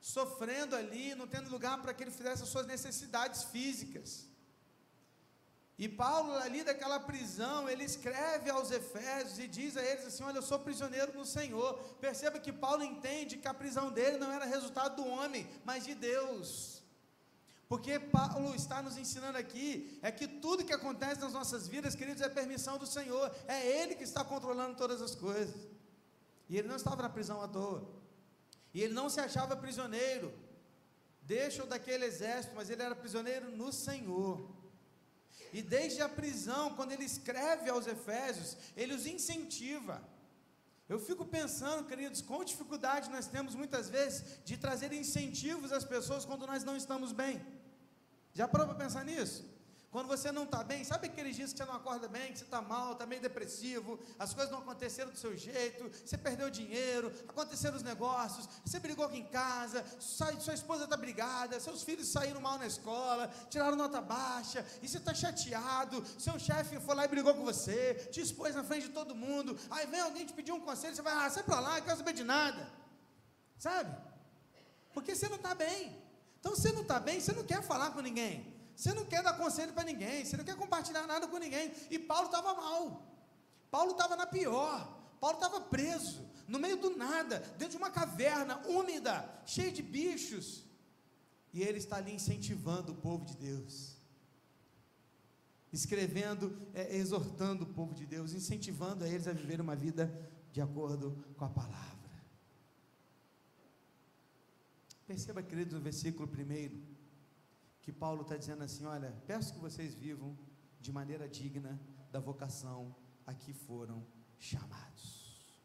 sofrendo 0.00 0.74
ali, 0.74 1.14
não 1.14 1.26
tendo 1.26 1.50
lugar 1.50 1.76
para 1.82 1.92
que 1.92 2.02
ele 2.02 2.10
fizesse 2.10 2.42
as 2.42 2.48
suas 2.48 2.66
necessidades 2.66 3.44
físicas. 3.44 4.26
E 5.76 5.86
Paulo, 5.88 6.34
ali 6.36 6.62
daquela 6.62 7.00
prisão, 7.00 7.68
ele 7.68 7.84
escreve 7.84 8.50
aos 8.50 8.70
Efésios 8.70 9.38
e 9.38 9.46
diz 9.46 9.78
a 9.78 9.82
eles 9.82 10.06
assim: 10.06 10.22
Olha, 10.22 10.36
eu 10.36 10.42
sou 10.42 10.58
prisioneiro 10.58 11.14
no 11.14 11.24
Senhor. 11.24 11.78
Perceba 11.98 12.38
que 12.38 12.52
Paulo 12.52 12.82
entende 12.82 13.38
que 13.38 13.48
a 13.48 13.54
prisão 13.54 13.90
dele 13.90 14.18
não 14.18 14.30
era 14.30 14.44
resultado 14.44 14.96
do 14.96 15.08
homem, 15.08 15.48
mas 15.64 15.84
de 15.84 15.94
Deus. 15.94 16.79
Porque 17.70 18.00
Paulo 18.00 18.52
está 18.52 18.82
nos 18.82 18.96
ensinando 18.98 19.38
aqui 19.38 19.96
é 20.02 20.10
que 20.10 20.26
tudo 20.26 20.64
que 20.64 20.72
acontece 20.72 21.20
nas 21.20 21.32
nossas 21.32 21.68
vidas, 21.68 21.94
queridos, 21.94 22.20
é 22.20 22.28
permissão 22.28 22.76
do 22.76 22.84
Senhor. 22.84 23.32
É 23.46 23.64
Ele 23.64 23.94
que 23.94 24.02
está 24.02 24.24
controlando 24.24 24.76
todas 24.76 25.00
as 25.00 25.14
coisas. 25.14 25.54
E 26.48 26.58
ele 26.58 26.66
não 26.66 26.74
estava 26.74 27.00
na 27.00 27.08
prisão 27.08 27.40
à 27.40 27.46
toa. 27.46 27.88
E 28.74 28.82
ele 28.82 28.92
não 28.92 29.08
se 29.08 29.20
achava 29.20 29.56
prisioneiro. 29.56 30.32
Deixa-o 31.22 31.66
daquele 31.68 32.06
exército, 32.06 32.56
mas 32.56 32.70
ele 32.70 32.82
era 32.82 32.96
prisioneiro 32.96 33.52
no 33.56 33.72
Senhor. 33.72 34.50
E 35.52 35.62
desde 35.62 36.02
a 36.02 36.08
prisão, 36.08 36.74
quando 36.74 36.90
ele 36.90 37.04
escreve 37.04 37.70
aos 37.70 37.86
Efésios, 37.86 38.56
ele 38.76 38.94
os 38.94 39.06
incentiva. 39.06 40.02
Eu 40.88 40.98
fico 40.98 41.24
pensando, 41.24 41.86
queridos, 41.86 42.20
qual 42.20 42.42
dificuldade 42.42 43.08
nós 43.10 43.28
temos 43.28 43.54
muitas 43.54 43.88
vezes 43.88 44.40
de 44.44 44.56
trazer 44.56 44.92
incentivos 44.92 45.70
às 45.70 45.84
pessoas 45.84 46.24
quando 46.24 46.48
nós 46.48 46.64
não 46.64 46.76
estamos 46.76 47.12
bem. 47.12 47.40
Já 48.32 48.46
parou 48.46 48.66
para 48.66 48.76
pensar 48.76 49.04
nisso? 49.04 49.44
Quando 49.90 50.06
você 50.06 50.30
não 50.30 50.44
está 50.44 50.62
bem, 50.62 50.84
sabe 50.84 51.08
aqueles 51.08 51.34
dias 51.34 51.52
que 51.52 51.58
você 51.58 51.64
não 51.64 51.74
acorda 51.74 52.06
bem, 52.06 52.30
que 52.32 52.38
você 52.38 52.44
está 52.44 52.62
mal, 52.62 52.92
está 52.92 53.04
meio 53.04 53.20
depressivo, 53.20 53.98
as 54.20 54.32
coisas 54.32 54.52
não 54.52 54.60
aconteceram 54.60 55.10
do 55.10 55.18
seu 55.18 55.36
jeito, 55.36 55.90
você 56.06 56.16
perdeu 56.16 56.48
dinheiro, 56.48 57.12
aconteceram 57.26 57.76
os 57.76 57.82
negócios, 57.82 58.48
você 58.64 58.78
brigou 58.78 59.04
aqui 59.04 59.18
em 59.18 59.26
casa, 59.26 59.84
sua, 59.98 60.38
sua 60.38 60.54
esposa 60.54 60.84
está 60.84 60.96
brigada, 60.96 61.58
seus 61.58 61.82
filhos 61.82 62.06
saíram 62.06 62.40
mal 62.40 62.56
na 62.56 62.68
escola, 62.68 63.28
tiraram 63.50 63.76
nota 63.76 64.00
baixa, 64.00 64.64
e 64.80 64.86
você 64.86 64.98
está 64.98 65.12
chateado, 65.12 66.04
seu 66.16 66.38
chefe 66.38 66.78
foi 66.78 66.94
lá 66.94 67.04
e 67.04 67.08
brigou 67.08 67.34
com 67.34 67.42
você, 67.42 67.94
te 68.12 68.20
expôs 68.20 68.54
na 68.54 68.62
frente 68.62 68.86
de 68.86 68.94
todo 68.94 69.12
mundo, 69.12 69.58
aí 69.68 69.86
vem 69.86 70.00
alguém 70.00 70.24
te 70.24 70.32
pedir 70.32 70.52
um 70.52 70.60
conselho, 70.60 70.94
você 70.94 71.02
vai, 71.02 71.14
ah, 71.14 71.28
sai 71.28 71.42
para 71.42 71.58
lá, 71.58 71.74
não 71.74 71.82
quero 71.82 71.98
saber 71.98 72.12
de 72.12 72.22
nada, 72.22 72.70
sabe? 73.58 73.92
Porque 74.94 75.16
você 75.16 75.28
não 75.28 75.36
está 75.36 75.52
bem. 75.52 76.09
Então, 76.40 76.56
você 76.56 76.72
não 76.72 76.82
está 76.82 76.98
bem, 76.98 77.20
você 77.20 77.32
não 77.32 77.44
quer 77.44 77.62
falar 77.62 77.92
com 77.92 78.00
ninguém. 78.00 78.52
Você 78.74 78.94
não 78.94 79.04
quer 79.04 79.22
dar 79.22 79.34
conselho 79.36 79.74
para 79.74 79.84
ninguém, 79.84 80.24
você 80.24 80.36
não 80.38 80.44
quer 80.44 80.56
compartilhar 80.56 81.06
nada 81.06 81.28
com 81.28 81.36
ninguém. 81.36 81.70
E 81.90 81.98
Paulo 81.98 82.26
estava 82.26 82.54
mal. 82.54 83.06
Paulo 83.70 83.92
estava 83.92 84.16
na 84.16 84.26
pior. 84.26 85.00
Paulo 85.20 85.36
estava 85.36 85.60
preso, 85.60 86.26
no 86.48 86.58
meio 86.58 86.78
do 86.78 86.96
nada, 86.96 87.40
dentro 87.58 87.72
de 87.72 87.76
uma 87.76 87.90
caverna 87.90 88.56
úmida, 88.66 89.28
cheia 89.44 89.70
de 89.70 89.82
bichos. 89.82 90.64
E 91.52 91.62
ele 91.62 91.76
está 91.78 91.96
ali 91.96 92.14
incentivando 92.14 92.92
o 92.92 92.94
povo 92.96 93.26
de 93.26 93.36
Deus, 93.36 93.96
escrevendo, 95.70 96.56
é, 96.72 96.96
exortando 96.96 97.64
o 97.64 97.74
povo 97.74 97.92
de 97.92 98.06
Deus, 98.06 98.32
incentivando 98.32 99.04
a 99.04 99.08
eles 99.08 99.28
a 99.28 99.32
viver 99.32 99.60
uma 99.60 99.76
vida 99.76 100.10
de 100.52 100.60
acordo 100.60 101.22
com 101.36 101.44
a 101.44 101.50
palavra. 101.50 101.89
Perceba, 105.10 105.42
queridos, 105.42 105.74
no 105.74 105.80
versículo 105.80 106.28
primeiro 106.28 106.80
que 107.82 107.90
Paulo 107.90 108.22
está 108.22 108.36
dizendo 108.36 108.62
assim: 108.62 108.84
olha, 108.84 109.10
peço 109.26 109.52
que 109.52 109.58
vocês 109.58 109.92
vivam 109.92 110.38
de 110.80 110.92
maneira 110.92 111.28
digna 111.28 111.80
da 112.12 112.20
vocação 112.20 112.94
a 113.26 113.34
que 113.34 113.52
foram 113.52 114.06
chamados. 114.38 115.64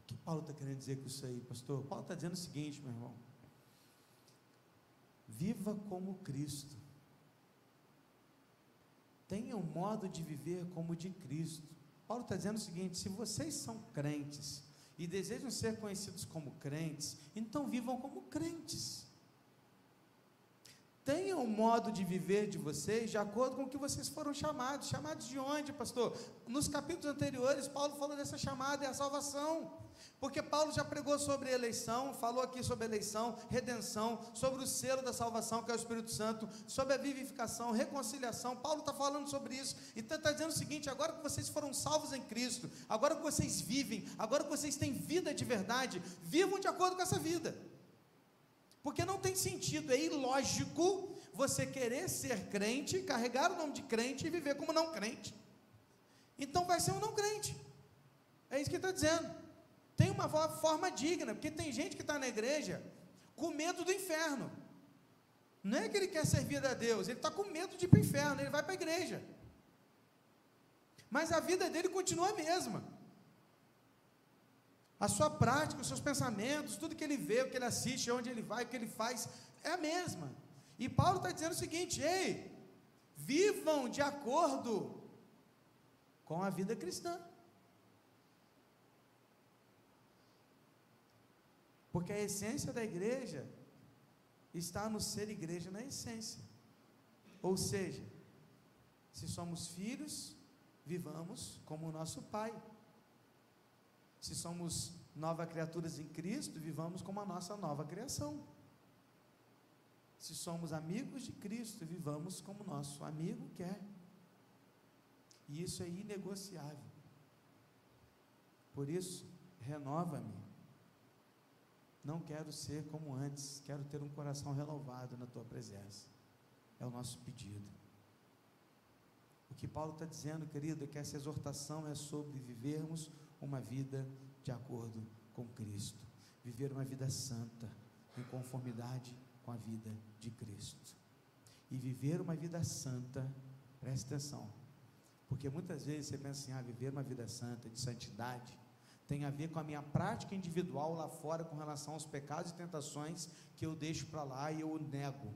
O 0.00 0.04
que 0.06 0.16
Paulo 0.16 0.40
está 0.40 0.54
querendo 0.54 0.78
dizer 0.78 0.96
com 1.02 1.06
isso 1.06 1.26
aí, 1.26 1.38
pastor? 1.42 1.84
Paulo 1.84 2.04
está 2.04 2.14
dizendo 2.14 2.32
o 2.32 2.36
seguinte, 2.38 2.80
meu 2.80 2.90
irmão: 2.90 3.14
viva 5.26 5.74
como 5.90 6.20
Cristo. 6.20 6.74
Tenha 9.26 9.54
um 9.54 9.62
modo 9.62 10.08
de 10.08 10.22
viver 10.22 10.66
como 10.70 10.96
de 10.96 11.10
Cristo. 11.10 11.68
Paulo 12.06 12.22
está 12.22 12.36
dizendo 12.36 12.56
o 12.56 12.60
seguinte: 12.60 12.96
se 12.96 13.10
vocês 13.10 13.52
são 13.52 13.82
crentes 13.92 14.62
e 14.98 15.06
desejam 15.06 15.50
ser 15.50 15.78
conhecidos 15.78 16.24
como 16.24 16.52
crentes, 16.52 17.16
então 17.34 17.70
vivam 17.70 17.98
como 17.98 18.22
crentes 18.22 19.07
tenham 21.08 21.42
um 21.42 21.46
modo 21.46 21.90
de 21.90 22.04
viver 22.04 22.48
de 22.48 22.58
vocês 22.58 23.10
de 23.10 23.16
acordo 23.16 23.56
com 23.56 23.62
o 23.62 23.68
que 23.72 23.78
vocês 23.78 24.10
foram 24.10 24.34
chamados. 24.34 24.88
Chamados 24.88 25.26
de 25.26 25.38
onde, 25.38 25.72
pastor? 25.72 26.14
Nos 26.46 26.68
capítulos 26.68 27.16
anteriores, 27.16 27.66
Paulo 27.66 27.96
falou 27.96 28.14
dessa 28.14 28.36
chamada, 28.36 28.84
é 28.84 28.88
a 28.88 28.92
salvação. 28.92 29.72
Porque 30.20 30.42
Paulo 30.42 30.70
já 30.70 30.84
pregou 30.84 31.18
sobre 31.18 31.50
eleição, 31.50 32.12
falou 32.12 32.42
aqui 32.42 32.62
sobre 32.62 32.84
eleição, 32.84 33.38
redenção, 33.48 34.20
sobre 34.34 34.62
o 34.62 34.66
selo 34.66 35.00
da 35.00 35.14
salvação, 35.14 35.62
que 35.62 35.70
é 35.70 35.74
o 35.74 35.76
Espírito 35.76 36.10
Santo, 36.10 36.46
sobre 36.66 36.92
a 36.92 36.98
vivificação, 36.98 37.70
reconciliação. 37.70 38.54
Paulo 38.54 38.80
está 38.80 38.92
falando 38.92 39.30
sobre 39.30 39.54
isso. 39.54 39.76
Então 39.96 40.18
está 40.18 40.30
dizendo 40.30 40.50
o 40.50 40.58
seguinte: 40.58 40.90
agora 40.90 41.14
que 41.14 41.22
vocês 41.22 41.48
foram 41.48 41.72
salvos 41.72 42.12
em 42.12 42.20
Cristo, 42.20 42.70
agora 42.86 43.16
que 43.16 43.22
vocês 43.22 43.62
vivem, 43.62 44.06
agora 44.18 44.44
que 44.44 44.50
vocês 44.50 44.76
têm 44.76 44.92
vida 44.92 45.32
de 45.32 45.44
verdade, 45.46 46.02
vivam 46.22 46.60
de 46.60 46.68
acordo 46.68 46.96
com 46.96 47.02
essa 47.02 47.18
vida. 47.18 47.56
Porque 48.88 49.04
não 49.04 49.18
tem 49.18 49.36
sentido, 49.36 49.92
é 49.92 49.98
ilógico 50.00 51.14
você 51.34 51.66
querer 51.66 52.08
ser 52.08 52.48
crente, 52.48 53.02
carregar 53.02 53.52
o 53.52 53.56
nome 53.56 53.74
de 53.74 53.82
crente 53.82 54.26
e 54.26 54.30
viver 54.30 54.54
como 54.54 54.72
não 54.72 54.90
crente. 54.92 55.34
Então 56.38 56.64
vai 56.64 56.80
ser 56.80 56.92
um 56.92 56.98
não 56.98 57.12
crente. 57.12 57.54
É 58.48 58.58
isso 58.58 58.70
que 58.70 58.76
está 58.76 58.90
dizendo. 58.90 59.28
Tem 59.94 60.10
uma 60.10 60.26
forma 60.26 60.90
digna, 60.90 61.34
porque 61.34 61.50
tem 61.50 61.70
gente 61.70 61.96
que 61.96 62.00
está 62.00 62.18
na 62.18 62.28
igreja 62.28 62.82
com 63.36 63.50
medo 63.50 63.84
do 63.84 63.92
inferno. 63.92 64.50
Não 65.62 65.76
é 65.76 65.86
que 65.90 65.98
ele 65.98 66.08
quer 66.08 66.24
servir 66.24 66.64
a 66.64 66.72
Deus, 66.72 67.08
ele 67.08 67.18
está 67.18 67.30
com 67.30 67.44
medo 67.44 67.76
de 67.76 67.84
ir 67.84 67.88
para 67.88 67.98
o 67.98 68.00
inferno, 68.00 68.40
ele 68.40 68.48
vai 68.48 68.62
para 68.62 68.72
a 68.72 68.80
igreja. 68.82 69.22
Mas 71.10 71.30
a 71.30 71.40
vida 71.40 71.68
dele 71.68 71.90
continua 71.90 72.30
a 72.30 72.32
mesma 72.32 72.82
a 74.98 75.08
sua 75.08 75.30
prática, 75.30 75.80
os 75.80 75.86
seus 75.86 76.00
pensamentos, 76.00 76.76
tudo 76.76 76.96
que 76.96 77.04
ele 77.04 77.16
vê, 77.16 77.42
o 77.42 77.50
que 77.50 77.56
ele 77.56 77.64
assiste, 77.64 78.10
onde 78.10 78.28
ele 78.28 78.42
vai, 78.42 78.64
o 78.64 78.68
que 78.68 78.76
ele 78.76 78.88
faz, 78.88 79.28
é 79.62 79.70
a 79.70 79.76
mesma. 79.76 80.30
E 80.78 80.88
Paulo 80.88 81.18
está 81.18 81.30
dizendo 81.30 81.52
o 81.52 81.62
seguinte: 81.64 82.00
ei, 82.00 82.50
vivam 83.16 83.88
de 83.88 84.00
acordo 84.00 85.02
com 86.24 86.42
a 86.42 86.50
vida 86.50 86.74
cristã. 86.76 87.18
Porque 91.92 92.12
a 92.12 92.20
essência 92.20 92.72
da 92.72 92.84
igreja 92.84 93.48
está 94.52 94.88
no 94.88 95.00
ser 95.00 95.28
igreja 95.28 95.70
na 95.70 95.82
essência. 95.82 96.42
Ou 97.40 97.56
seja, 97.56 98.04
se 99.12 99.26
somos 99.28 99.68
filhos, 99.68 100.36
vivamos 100.84 101.60
como 101.64 101.88
o 101.88 101.92
nosso 101.92 102.22
Pai. 102.22 102.52
Se 104.20 104.34
somos 104.34 104.92
nova 105.14 105.46
criaturas 105.46 105.98
em 105.98 106.08
Cristo, 106.08 106.58
vivamos 106.58 107.02
como 107.02 107.20
a 107.20 107.26
nossa 107.26 107.56
nova 107.56 107.84
criação. 107.84 108.46
Se 110.18 110.34
somos 110.34 110.72
amigos 110.72 111.22
de 111.22 111.32
Cristo, 111.32 111.86
vivamos 111.86 112.40
como 112.40 112.64
nosso 112.64 113.04
amigo 113.04 113.48
quer. 113.50 113.80
E 115.48 115.62
isso 115.62 115.82
é 115.82 115.88
inegociável. 115.88 116.84
Por 118.72 118.88
isso, 118.88 119.26
renova-me. 119.60 120.34
Não 122.04 122.20
quero 122.20 122.52
ser 122.52 122.86
como 122.86 123.14
antes, 123.14 123.60
quero 123.64 123.84
ter 123.84 124.02
um 124.02 124.08
coração 124.08 124.52
renovado 124.52 125.16
na 125.16 125.26
tua 125.26 125.44
presença. 125.44 126.06
É 126.80 126.86
o 126.86 126.90
nosso 126.90 127.18
pedido. 127.18 127.68
O 129.50 129.54
que 129.54 129.66
Paulo 129.66 129.92
está 129.92 130.04
dizendo, 130.04 130.46
querido, 130.46 130.84
é 130.84 130.86
que 130.86 130.98
essa 130.98 131.16
exortação 131.16 131.86
é 131.86 131.94
sobre 131.94 132.38
vivermos 132.38 133.10
uma 133.40 133.60
vida 133.60 134.08
de 134.42 134.50
acordo 134.50 135.06
com 135.32 135.46
Cristo, 135.48 136.06
viver 136.44 136.72
uma 136.72 136.84
vida 136.84 137.08
santa, 137.10 137.68
em 138.16 138.22
conformidade 138.24 139.14
com 139.42 139.52
a 139.52 139.56
vida 139.56 139.90
de 140.18 140.30
Cristo. 140.30 140.96
E 141.70 141.76
viver 141.76 142.20
uma 142.20 142.34
vida 142.34 142.62
santa, 142.64 143.30
preste 143.80 144.06
atenção, 144.06 144.50
porque 145.28 145.48
muitas 145.50 145.84
vezes 145.84 146.06
você 146.06 146.18
pensa 146.18 146.42
assim, 146.42 146.52
ah, 146.52 146.62
viver 146.62 146.90
uma 146.90 147.02
vida 147.02 147.28
santa, 147.28 147.68
de 147.68 147.78
santidade, 147.78 148.58
tem 149.06 149.24
a 149.24 149.30
ver 149.30 149.48
com 149.48 149.58
a 149.58 149.64
minha 149.64 149.82
prática 149.82 150.34
individual 150.34 150.94
lá 150.94 151.08
fora 151.08 151.44
com 151.44 151.56
relação 151.56 151.94
aos 151.94 152.04
pecados 152.04 152.52
e 152.52 152.54
tentações 152.54 153.28
que 153.56 153.64
eu 153.64 153.74
deixo 153.74 154.06
para 154.06 154.22
lá 154.22 154.52
e 154.52 154.60
eu 154.60 154.78
nego. 154.78 155.34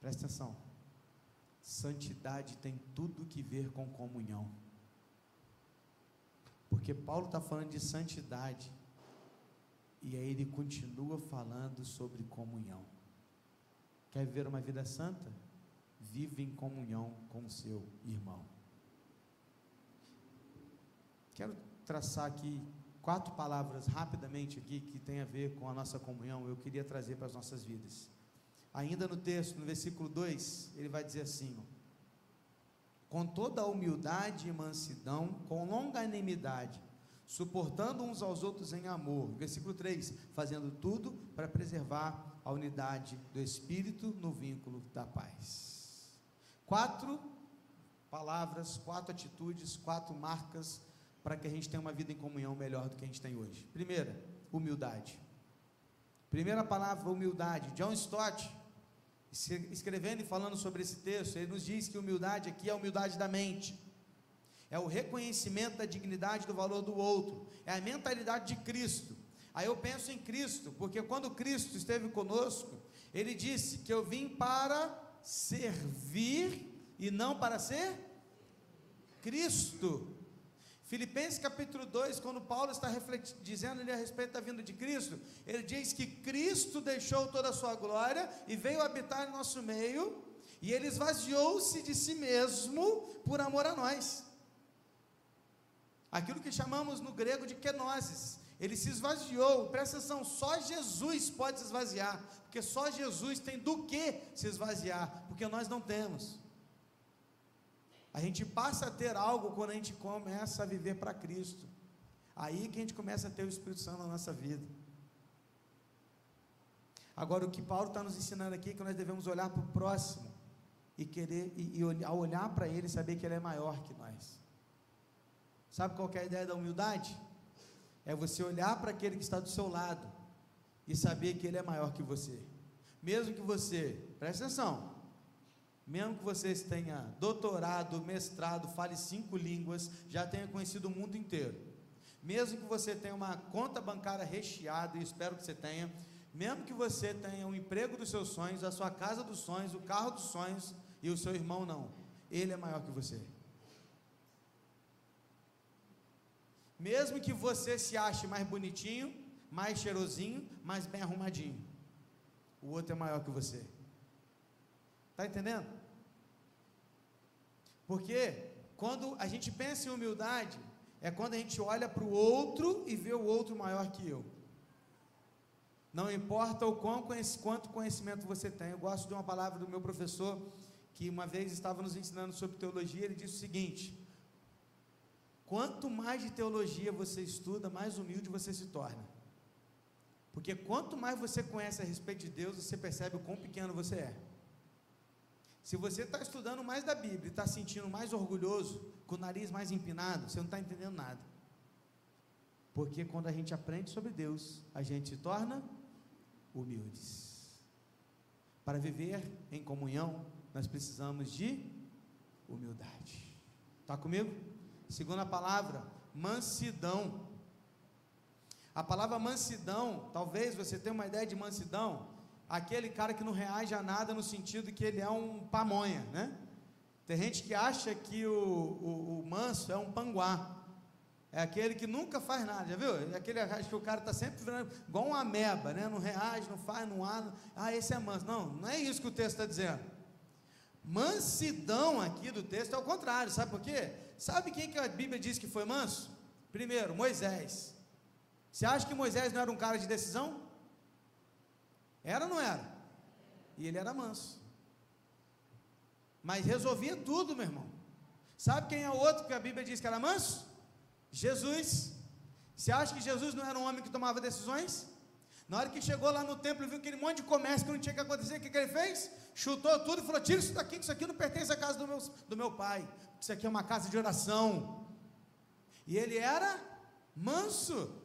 Presta 0.00 0.26
atenção. 0.26 0.56
Santidade 1.60 2.56
tem 2.58 2.78
tudo 2.94 3.26
que 3.26 3.42
ver 3.42 3.70
com 3.70 3.86
comunhão. 3.88 4.50
Porque 6.72 6.94
Paulo 6.94 7.26
está 7.26 7.38
falando 7.38 7.68
de 7.68 7.78
santidade. 7.78 8.72
E 10.00 10.16
aí 10.16 10.30
ele 10.30 10.46
continua 10.46 11.18
falando 11.18 11.84
sobre 11.84 12.24
comunhão. 12.24 12.82
Quer 14.10 14.24
viver 14.24 14.46
uma 14.46 14.60
vida 14.60 14.82
santa? 14.86 15.30
Vive 16.00 16.42
em 16.42 16.54
comunhão 16.54 17.14
com 17.28 17.48
seu 17.50 17.86
irmão. 18.02 18.46
Quero 21.34 21.54
traçar 21.84 22.24
aqui 22.24 22.66
quatro 23.02 23.34
palavras 23.34 23.86
rapidamente 23.86 24.58
aqui 24.58 24.80
que 24.80 24.98
tem 24.98 25.20
a 25.20 25.26
ver 25.26 25.54
com 25.56 25.68
a 25.68 25.74
nossa 25.74 25.98
comunhão, 25.98 26.48
eu 26.48 26.56
queria 26.56 26.84
trazer 26.84 27.16
para 27.16 27.26
as 27.26 27.34
nossas 27.34 27.62
vidas. 27.62 28.10
Ainda 28.72 29.06
no 29.06 29.18
texto, 29.18 29.58
no 29.58 29.66
versículo 29.66 30.08
2, 30.08 30.72
ele 30.76 30.88
vai 30.88 31.04
dizer 31.04 31.20
assim: 31.20 31.54
ó, 31.58 31.71
com 33.12 33.26
toda 33.26 33.60
a 33.60 33.66
humildade 33.66 34.48
e 34.48 34.52
mansidão, 34.52 35.34
com 35.46 35.66
longanimidade, 35.66 36.80
suportando 37.26 38.02
uns 38.02 38.22
aos 38.22 38.42
outros 38.42 38.72
em 38.72 38.86
amor. 38.86 39.34
Versículo 39.34 39.74
3: 39.74 40.14
fazendo 40.34 40.70
tudo 40.70 41.12
para 41.36 41.46
preservar 41.46 42.40
a 42.42 42.50
unidade 42.50 43.20
do 43.30 43.38
espírito 43.38 44.16
no 44.18 44.32
vínculo 44.32 44.80
da 44.94 45.04
paz. 45.04 46.10
Quatro 46.64 47.20
palavras, 48.10 48.78
quatro 48.78 49.12
atitudes, 49.12 49.76
quatro 49.76 50.14
marcas 50.14 50.80
para 51.22 51.36
que 51.36 51.46
a 51.46 51.50
gente 51.50 51.68
tenha 51.68 51.82
uma 51.82 51.92
vida 51.92 52.12
em 52.12 52.16
comunhão 52.16 52.56
melhor 52.56 52.88
do 52.88 52.96
que 52.96 53.04
a 53.04 53.06
gente 53.06 53.20
tem 53.20 53.36
hoje. 53.36 53.68
Primeira, 53.74 54.24
humildade. 54.50 55.20
Primeira 56.30 56.64
palavra, 56.64 57.10
humildade. 57.10 57.70
John 57.72 57.92
Stott, 57.92 58.50
escrevendo 59.32 60.20
e 60.20 60.26
falando 60.26 60.56
sobre 60.56 60.82
esse 60.82 60.96
texto, 60.96 61.36
ele 61.36 61.50
nos 61.50 61.64
diz 61.64 61.88
que 61.88 61.96
humildade 61.96 62.50
aqui 62.50 62.68
é 62.68 62.72
a 62.72 62.76
humildade 62.76 63.18
da 63.18 63.26
mente. 63.26 63.78
É 64.70 64.78
o 64.78 64.86
reconhecimento 64.86 65.78
da 65.78 65.86
dignidade 65.86 66.46
do 66.46 66.54
valor 66.54 66.82
do 66.82 66.94
outro. 66.94 67.46
É 67.64 67.72
a 67.72 67.80
mentalidade 67.80 68.54
de 68.54 68.62
Cristo. 68.62 69.16
Aí 69.54 69.66
eu 69.66 69.76
penso 69.76 70.10
em 70.10 70.18
Cristo, 70.18 70.74
porque 70.78 71.02
quando 71.02 71.30
Cristo 71.30 71.76
esteve 71.76 72.08
conosco, 72.10 72.82
ele 73.12 73.34
disse 73.34 73.78
que 73.78 73.92
eu 73.92 74.04
vim 74.04 74.28
para 74.28 74.98
servir 75.22 76.94
e 76.98 77.10
não 77.10 77.38
para 77.38 77.58
ser 77.58 77.94
Cristo. 79.20 80.16
Filipenses 80.92 81.38
capítulo 81.38 81.86
2, 81.86 82.20
quando 82.20 82.38
Paulo 82.38 82.70
está 82.70 82.88
dizendo 83.40 83.80
a 83.80 83.96
respeito 83.96 84.34
da 84.34 84.40
vinda 84.40 84.62
de 84.62 84.74
Cristo, 84.74 85.18
ele 85.46 85.62
diz 85.62 85.94
que 85.94 86.06
Cristo 86.06 86.82
deixou 86.82 87.28
toda 87.28 87.48
a 87.48 87.52
sua 87.54 87.74
glória 87.74 88.28
e 88.46 88.56
veio 88.56 88.82
habitar 88.82 89.26
em 89.26 89.32
nosso 89.32 89.62
meio, 89.62 90.22
e 90.60 90.70
ele 90.70 90.88
esvaziou-se 90.88 91.80
de 91.80 91.94
si 91.94 92.14
mesmo 92.14 93.06
por 93.24 93.40
amor 93.40 93.64
a 93.66 93.74
nós. 93.74 94.22
Aquilo 96.10 96.40
que 96.40 96.52
chamamos 96.52 97.00
no 97.00 97.12
grego 97.12 97.46
de 97.46 97.54
kenosis, 97.54 98.38
ele 98.60 98.76
se 98.76 98.90
esvaziou, 98.90 99.70
presta 99.70 99.96
atenção, 99.96 100.22
só 100.22 100.60
Jesus 100.60 101.30
pode 101.30 101.60
se 101.60 101.64
esvaziar, 101.64 102.22
porque 102.42 102.60
só 102.60 102.90
Jesus 102.90 103.38
tem 103.38 103.58
do 103.58 103.84
que 103.84 104.20
se 104.34 104.46
esvaziar, 104.46 105.24
porque 105.26 105.48
nós 105.48 105.68
não 105.68 105.80
temos. 105.80 106.41
A 108.12 108.20
gente 108.20 108.44
passa 108.44 108.86
a 108.86 108.90
ter 108.90 109.16
algo 109.16 109.52
quando 109.52 109.70
a 109.70 109.74
gente 109.74 109.94
começa 109.94 110.62
a 110.62 110.66
viver 110.66 110.96
para 110.96 111.14
Cristo. 111.14 111.66
Aí 112.36 112.68
que 112.68 112.78
a 112.78 112.82
gente 112.82 112.94
começa 112.94 113.28
a 113.28 113.30
ter 113.30 113.44
o 113.44 113.48
Espírito 113.48 113.80
Santo 113.80 113.98
na 113.98 114.06
nossa 114.06 114.32
vida. 114.32 114.66
Agora, 117.16 117.44
o 117.44 117.50
que 117.50 117.62
Paulo 117.62 117.88
está 117.88 118.02
nos 118.02 118.16
ensinando 118.16 118.54
aqui 118.54 118.70
é 118.70 118.74
que 118.74 118.82
nós 118.82 118.96
devemos 118.96 119.26
olhar 119.26 119.48
para 119.50 119.60
o 119.60 119.66
próximo 119.68 120.30
e 120.96 121.04
querer, 121.04 121.52
e, 121.56 121.80
e 121.80 122.04
ao 122.04 122.18
olhar 122.18 122.48
para 122.54 122.68
ele, 122.68 122.88
saber 122.88 123.16
que 123.16 123.26
ele 123.26 123.34
é 123.34 123.40
maior 123.40 123.82
que 123.84 123.94
nós. 123.94 124.40
Sabe 125.70 125.94
qual 125.94 126.10
é 126.14 126.20
a 126.20 126.24
ideia 126.24 126.46
da 126.46 126.54
humildade? 126.54 127.16
É 128.04 128.14
você 128.14 128.42
olhar 128.42 128.78
para 128.80 128.90
aquele 128.90 129.16
que 129.16 129.22
está 129.22 129.40
do 129.40 129.48
seu 129.48 129.68
lado 129.68 130.06
e 130.86 130.96
saber 130.96 131.34
que 131.34 131.46
ele 131.46 131.56
é 131.56 131.62
maior 131.62 131.92
que 131.92 132.02
você. 132.02 132.38
Mesmo 133.02 133.34
que 133.34 133.40
você, 133.40 134.14
preste 134.18 134.42
atenção, 134.42 134.91
mesmo 135.86 136.16
que 136.16 136.24
você 136.24 136.54
tenha 136.54 136.98
doutorado, 137.18 138.04
mestrado, 138.04 138.68
fale 138.68 138.96
cinco 138.96 139.36
línguas, 139.36 139.90
já 140.08 140.26
tenha 140.26 140.46
conhecido 140.46 140.88
o 140.88 140.90
mundo 140.90 141.16
inteiro, 141.16 141.54
mesmo 142.22 142.58
que 142.58 142.64
você 142.64 142.94
tenha 142.94 143.14
uma 143.14 143.36
conta 143.36 143.80
bancária 143.80 144.24
recheada, 144.24 144.96
e 144.96 145.02
espero 145.02 145.36
que 145.36 145.44
você 145.44 145.54
tenha, 145.54 145.92
mesmo 146.32 146.64
que 146.64 146.72
você 146.72 147.12
tenha 147.12 147.46
um 147.46 147.54
emprego 147.54 147.96
dos 147.96 148.10
seus 148.10 148.28
sonhos, 148.28 148.62
a 148.62 148.70
sua 148.70 148.90
casa 148.90 149.24
dos 149.24 149.40
sonhos, 149.40 149.74
o 149.74 149.80
carro 149.80 150.12
dos 150.12 150.24
sonhos, 150.24 150.74
e 151.02 151.10
o 151.10 151.16
seu 151.16 151.34
irmão 151.34 151.66
não, 151.66 151.92
ele 152.30 152.52
é 152.52 152.56
maior 152.56 152.80
que 152.82 152.90
você. 152.90 153.20
Mesmo 156.78 157.20
que 157.20 157.32
você 157.32 157.78
se 157.78 157.96
ache 157.96 158.26
mais 158.26 158.46
bonitinho, 158.46 159.14
mais 159.50 159.80
cheirosinho, 159.80 160.48
mais 160.64 160.86
bem 160.86 161.02
arrumadinho, 161.02 161.60
o 162.60 162.68
outro 162.68 162.92
é 162.92 162.96
maior 162.96 163.22
que 163.22 163.30
você. 163.30 163.64
Está 165.12 165.26
entendendo? 165.26 165.66
Porque 167.86 168.50
quando 168.76 169.14
a 169.18 169.26
gente 169.26 169.50
pensa 169.50 169.88
em 169.88 169.92
humildade, 169.92 170.58
é 171.00 171.10
quando 171.10 171.34
a 171.34 171.38
gente 171.38 171.60
olha 171.60 171.88
para 171.88 172.04
o 172.04 172.10
outro 172.10 172.84
e 172.86 172.96
vê 172.96 173.12
o 173.12 173.24
outro 173.24 173.54
maior 173.54 173.90
que 173.90 174.08
eu. 174.08 174.24
Não 175.92 176.10
importa 176.10 176.66
o 176.66 176.76
quão, 176.76 177.06
quanto 177.42 177.68
conhecimento 177.68 178.26
você 178.26 178.50
tem. 178.50 178.70
Eu 178.70 178.78
gosto 178.78 179.06
de 179.06 179.12
uma 179.12 179.22
palavra 179.22 179.58
do 179.58 179.68
meu 179.68 179.80
professor, 179.80 180.40
que 180.94 181.10
uma 181.10 181.26
vez 181.26 181.52
estava 181.52 181.82
nos 181.82 181.96
ensinando 181.96 182.32
sobre 182.32 182.56
teologia, 182.56 183.04
ele 183.04 183.14
disse 183.14 183.34
o 183.34 183.38
seguinte: 183.38 183.84
quanto 185.44 185.90
mais 185.90 186.22
de 186.22 186.30
teologia 186.30 186.90
você 186.90 187.20
estuda, 187.20 187.68
mais 187.68 187.98
humilde 187.98 188.30
você 188.30 188.54
se 188.54 188.66
torna. 188.66 189.04
Porque 190.32 190.54
quanto 190.54 190.96
mais 190.96 191.18
você 191.20 191.42
conhece 191.42 191.82
a 191.82 191.84
respeito 191.84 192.20
de 192.20 192.30
Deus, 192.30 192.56
você 192.56 192.76
percebe 192.76 193.16
o 193.16 193.20
quão 193.20 193.36
pequeno 193.36 193.74
você 193.74 193.96
é. 193.96 194.31
Se 195.62 195.76
você 195.76 196.02
está 196.02 196.20
estudando 196.20 196.64
mais 196.64 196.82
da 196.82 196.94
Bíblia 196.94 197.26
e 197.26 197.28
está 197.28 197.46
sentindo 197.46 197.88
mais 197.88 198.12
orgulhoso, 198.12 198.80
com 199.06 199.14
o 199.14 199.18
nariz 199.18 199.50
mais 199.50 199.70
empinado, 199.70 200.28
você 200.28 200.38
não 200.38 200.46
está 200.46 200.58
entendendo 200.58 200.94
nada. 200.94 201.20
Porque 202.74 203.04
quando 203.04 203.28
a 203.28 203.32
gente 203.32 203.54
aprende 203.54 203.90
sobre 203.90 204.10
Deus, 204.10 204.62
a 204.74 204.82
gente 204.82 205.10
se 205.10 205.16
torna 205.18 205.62
humildes. 206.54 207.32
Para 208.64 208.78
viver 208.78 209.46
em 209.50 209.62
comunhão, 209.62 210.26
nós 210.54 210.66
precisamos 210.66 211.30
de 211.32 211.70
humildade. 212.48 213.36
Está 213.80 213.96
comigo? 213.96 214.34
Segunda 214.88 215.24
palavra, 215.24 215.86
mansidão. 216.14 217.28
A 218.74 218.82
palavra 218.82 219.18
mansidão, 219.18 220.10
talvez 220.12 220.54
você 220.54 220.78
tenha 220.78 220.94
uma 220.94 221.06
ideia 221.06 221.26
de 221.26 221.36
mansidão, 221.36 222.08
aquele 222.52 222.90
cara 222.90 223.14
que 223.14 223.24
não 223.24 223.32
reage 223.32 223.72
a 223.72 223.82
nada 223.82 224.12
no 224.12 224.22
sentido 224.22 224.70
que 224.70 224.84
ele 224.84 225.00
é 225.00 225.08
um 225.08 225.40
pamonha, 225.46 226.02
né? 226.12 226.36
Tem 227.06 227.16
gente 227.16 227.42
que 227.44 227.54
acha 227.54 227.94
que 227.94 228.26
o, 228.26 228.30
o, 228.34 229.20
o 229.20 229.26
manso 229.26 229.72
é 229.72 229.76
um 229.78 229.90
panguá. 229.90 230.58
É 231.32 231.40
aquele 231.40 231.74
que 231.74 231.86
nunca 231.86 232.20
faz 232.20 232.44
nada, 232.44 232.66
já 232.68 232.76
viu? 232.76 232.94
É 233.10 233.16
aquele 233.16 233.40
acha 233.40 233.66
que 233.66 233.74
o 233.74 233.80
cara 233.80 234.00
está 234.00 234.12
sempre 234.12 234.44
virando 234.44 234.70
igual 234.86 235.06
uma 235.06 235.20
ameba, 235.20 235.72
né? 235.72 235.88
Não 235.88 235.98
reage, 235.98 236.46
não 236.50 236.58
faz, 236.58 236.86
não 236.86 237.02
há. 237.02 237.32
Ah, 237.56 237.74
esse 237.74 237.94
é 237.94 237.98
manso. 237.98 238.26
Não, 238.26 238.52
não 238.52 238.68
é 238.68 238.76
isso 238.76 239.00
que 239.00 239.08
o 239.08 239.10
texto 239.10 239.30
está 239.30 239.46
dizendo. 239.46 239.80
Mansidão 240.84 242.02
aqui 242.02 242.30
do 242.30 242.42
texto 242.42 242.74
é 242.74 242.78
o 242.78 242.82
contrário, 242.82 243.32
sabe 243.32 243.50
por 243.50 243.60
quê? 243.62 243.92
Sabe 244.18 244.50
quem 244.50 244.70
que 244.70 244.78
a 244.78 244.86
Bíblia 244.88 245.18
diz 245.18 245.38
que 245.38 245.48
foi 245.48 245.64
manso? 245.64 246.10
Primeiro, 246.52 246.94
Moisés. 246.94 247.74
Você 248.50 248.66
acha 248.66 248.86
que 248.86 248.94
Moisés 248.94 249.32
não 249.32 249.40
era 249.40 249.50
um 249.50 249.56
cara 249.56 249.78
de 249.78 249.86
decisão? 249.86 250.51
Era 252.04 252.24
ou 252.24 252.30
não 252.30 252.40
era? 252.40 252.64
E 253.56 253.66
ele 253.66 253.78
era 253.78 253.94
manso. 253.94 254.40
Mas 256.22 256.44
resolvia 256.44 256.96
tudo, 256.96 257.34
meu 257.34 257.46
irmão. 257.46 257.66
Sabe 258.36 258.68
quem 258.68 258.82
é 258.82 258.90
o 258.90 258.96
outro 258.96 259.26
que 259.26 259.32
a 259.32 259.40
Bíblia 259.40 259.64
diz 259.64 259.80
que 259.80 259.86
era 259.86 259.98
manso? 259.98 260.46
Jesus. 261.10 261.92
Você 262.56 262.72
acha 262.72 262.94
que 262.94 263.00
Jesus 263.00 263.34
não 263.34 263.44
era 263.44 263.58
um 263.58 263.64
homem 263.64 263.82
que 263.82 263.90
tomava 263.90 264.20
decisões? 264.20 264.86
Na 265.48 265.58
hora 265.58 265.70
que 265.70 265.82
chegou 265.82 266.10
lá 266.10 266.22
no 266.24 266.36
templo 266.36 266.64
e 266.64 266.68
viu 266.68 266.78
aquele 266.78 266.96
monte 266.96 267.18
de 267.18 267.22
comércio 267.24 267.66
que 267.66 267.72
não 267.72 267.78
tinha 267.78 267.94
que 267.94 268.00
acontecer, 268.00 268.36
o 268.36 268.40
que, 268.40 268.50
que 268.50 268.56
ele 268.56 268.72
fez? 268.72 269.10
Chutou 269.34 269.78
tudo 269.80 270.02
e 270.02 270.06
falou: 270.06 270.20
Tira 270.20 270.38
isso 270.38 270.54
daqui, 270.54 270.76
que 270.76 270.82
isso 270.82 270.92
aqui 270.92 271.06
não 271.06 271.14
pertence 271.14 271.52
à 271.52 271.56
casa 271.56 271.78
do 271.78 271.86
meu, 271.86 271.98
do 272.28 272.36
meu 272.36 272.52
pai. 272.52 272.88
Isso 273.20 273.32
aqui 273.32 273.46
é 273.46 273.48
uma 273.48 273.62
casa 273.62 273.88
de 273.88 273.98
oração. 273.98 274.86
E 275.86 275.96
ele 275.96 276.18
era 276.18 276.58
manso. 277.14 278.01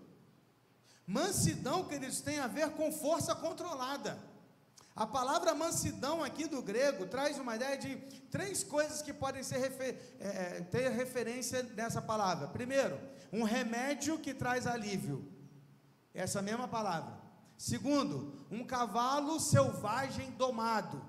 Mansidão, 1.07 1.85
queridos, 1.85 2.19
tem 2.19 2.37
a 2.37 2.47
ver 2.47 2.71
com 2.71 2.91
força 2.91 3.33
controlada. 3.33 4.19
A 4.93 5.07
palavra 5.07 5.55
mansidão 5.55 6.21
aqui 6.21 6.47
do 6.47 6.61
grego 6.61 7.05
traz 7.05 7.39
uma 7.39 7.55
ideia 7.55 7.77
de 7.77 7.95
três 8.29 8.61
coisas 8.61 9.01
que 9.01 9.13
podem 9.13 9.41
ser 9.41 9.59
refer, 9.59 10.17
é, 10.19 10.27
é, 10.27 10.61
ter 10.69 10.89
referência 10.89 11.63
nessa 11.75 12.01
palavra. 12.01 12.49
Primeiro, 12.49 12.99
um 13.31 13.43
remédio 13.43 14.19
que 14.19 14.33
traz 14.33 14.67
alívio. 14.67 15.31
Essa 16.13 16.41
mesma 16.41 16.67
palavra. 16.67 17.15
Segundo, 17.57 18.45
um 18.51 18.65
cavalo 18.65 19.39
selvagem 19.39 20.31
domado. 20.31 21.01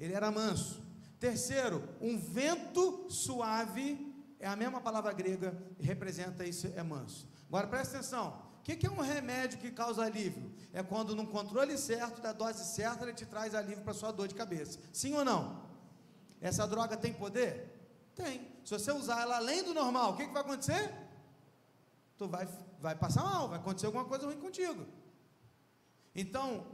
Ele 0.00 0.14
era 0.14 0.30
manso. 0.30 0.82
Terceiro, 1.20 1.86
um 2.00 2.16
vento 2.16 3.10
suave. 3.10 4.14
É 4.40 4.46
a 4.46 4.56
mesma 4.56 4.80
palavra 4.80 5.12
grega, 5.12 5.56
representa 5.80 6.46
isso, 6.46 6.66
é 6.76 6.82
manso. 6.82 7.28
Agora 7.48 7.66
presta 7.66 7.98
atenção. 7.98 8.53
O 8.64 8.66
que, 8.66 8.76
que 8.76 8.86
é 8.86 8.90
um 8.90 9.02
remédio 9.02 9.58
que 9.58 9.70
causa 9.70 10.06
alívio? 10.06 10.50
É 10.72 10.82
quando, 10.82 11.14
no 11.14 11.26
controle 11.26 11.76
certo, 11.76 12.22
da 12.22 12.32
dose 12.32 12.64
certa, 12.64 13.04
ele 13.04 13.12
te 13.12 13.26
traz 13.26 13.54
alívio 13.54 13.84
para 13.84 13.92
sua 13.92 14.10
dor 14.10 14.26
de 14.26 14.34
cabeça. 14.34 14.78
Sim 14.90 15.12
ou 15.12 15.22
não? 15.22 15.62
Essa 16.40 16.66
droga 16.66 16.96
tem 16.96 17.12
poder? 17.12 18.10
Tem. 18.14 18.50
Se 18.64 18.72
você 18.72 18.90
usar 18.90 19.20
ela 19.20 19.36
além 19.36 19.62
do 19.62 19.74
normal, 19.74 20.12
o 20.12 20.16
que, 20.16 20.26
que 20.26 20.32
vai 20.32 20.40
acontecer? 20.40 20.94
Tu 22.16 22.26
vai, 22.26 22.48
vai 22.80 22.94
passar 22.94 23.22
mal, 23.22 23.50
vai 23.50 23.58
acontecer 23.58 23.84
alguma 23.84 24.06
coisa 24.06 24.24
ruim 24.24 24.40
contigo. 24.40 24.86
Então, 26.14 26.66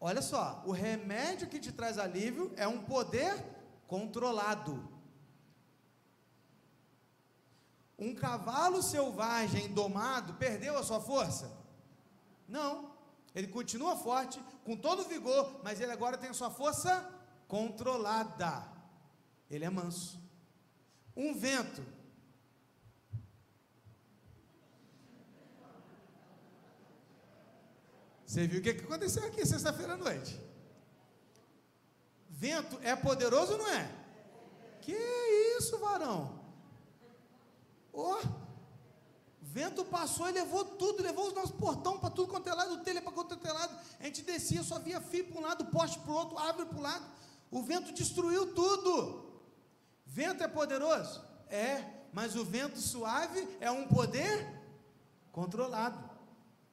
olha 0.00 0.22
só, 0.22 0.62
o 0.64 0.70
remédio 0.70 1.48
que 1.48 1.58
te 1.58 1.72
traz 1.72 1.98
alívio 1.98 2.52
é 2.56 2.68
um 2.68 2.80
poder 2.80 3.44
controlado. 3.88 4.88
Um 8.02 8.12
cavalo 8.16 8.82
selvagem 8.82 9.72
domado 9.72 10.34
perdeu 10.34 10.76
a 10.76 10.82
sua 10.82 11.00
força? 11.00 11.48
Não. 12.48 12.92
Ele 13.32 13.46
continua 13.46 13.96
forte, 13.96 14.42
com 14.64 14.76
todo 14.76 15.08
vigor, 15.08 15.60
mas 15.62 15.80
ele 15.80 15.92
agora 15.92 16.18
tem 16.18 16.30
a 16.30 16.34
sua 16.34 16.50
força 16.50 17.08
controlada. 17.46 18.66
Ele 19.48 19.64
é 19.64 19.70
manso. 19.70 20.20
Um 21.16 21.32
vento. 21.32 21.80
Você 28.26 28.48
viu 28.48 28.58
o 28.58 28.62
que 28.64 28.70
aconteceu 28.70 29.24
aqui 29.24 29.46
sexta-feira 29.46 29.92
à 29.92 29.96
noite? 29.96 30.40
Vento 32.28 32.80
é 32.82 32.96
poderoso 32.96 33.56
não 33.56 33.68
é? 33.68 33.88
Que 34.80 34.92
isso, 35.56 35.78
varão? 35.78 36.41
Ó, 37.92 38.18
oh, 38.18 38.28
vento 39.40 39.84
passou 39.84 40.28
e 40.28 40.32
levou 40.32 40.64
tudo, 40.64 41.02
levou 41.02 41.26
os 41.28 41.34
nossos 41.34 41.50
portão 41.52 41.98
para 41.98 42.10
tudo 42.10 42.28
quanto 42.28 42.48
é 42.48 42.54
lado, 42.54 42.74
o 42.74 42.84
telha 42.84 43.02
para 43.02 43.12
quanto 43.12 43.38
é 43.46 43.52
lado. 43.52 43.76
A 44.00 44.04
gente 44.04 44.22
descia, 44.22 44.62
só 44.62 44.78
via 44.78 45.00
fio 45.00 45.26
para 45.26 45.38
um 45.38 45.42
lado, 45.42 45.66
poste 45.66 45.98
para 45.98 46.10
o 46.10 46.14
outro, 46.14 46.38
árvore 46.38 46.68
para 46.68 46.78
o 46.78 46.82
lado. 46.82 47.04
O 47.50 47.62
vento 47.62 47.92
destruiu 47.92 48.54
tudo. 48.54 49.30
Vento 50.06 50.42
é 50.42 50.48
poderoso? 50.48 51.22
É, 51.48 51.84
mas 52.12 52.34
o 52.34 52.44
vento 52.44 52.78
suave 52.78 53.46
é 53.60 53.70
um 53.70 53.86
poder 53.86 54.60
controlado. 55.30 55.98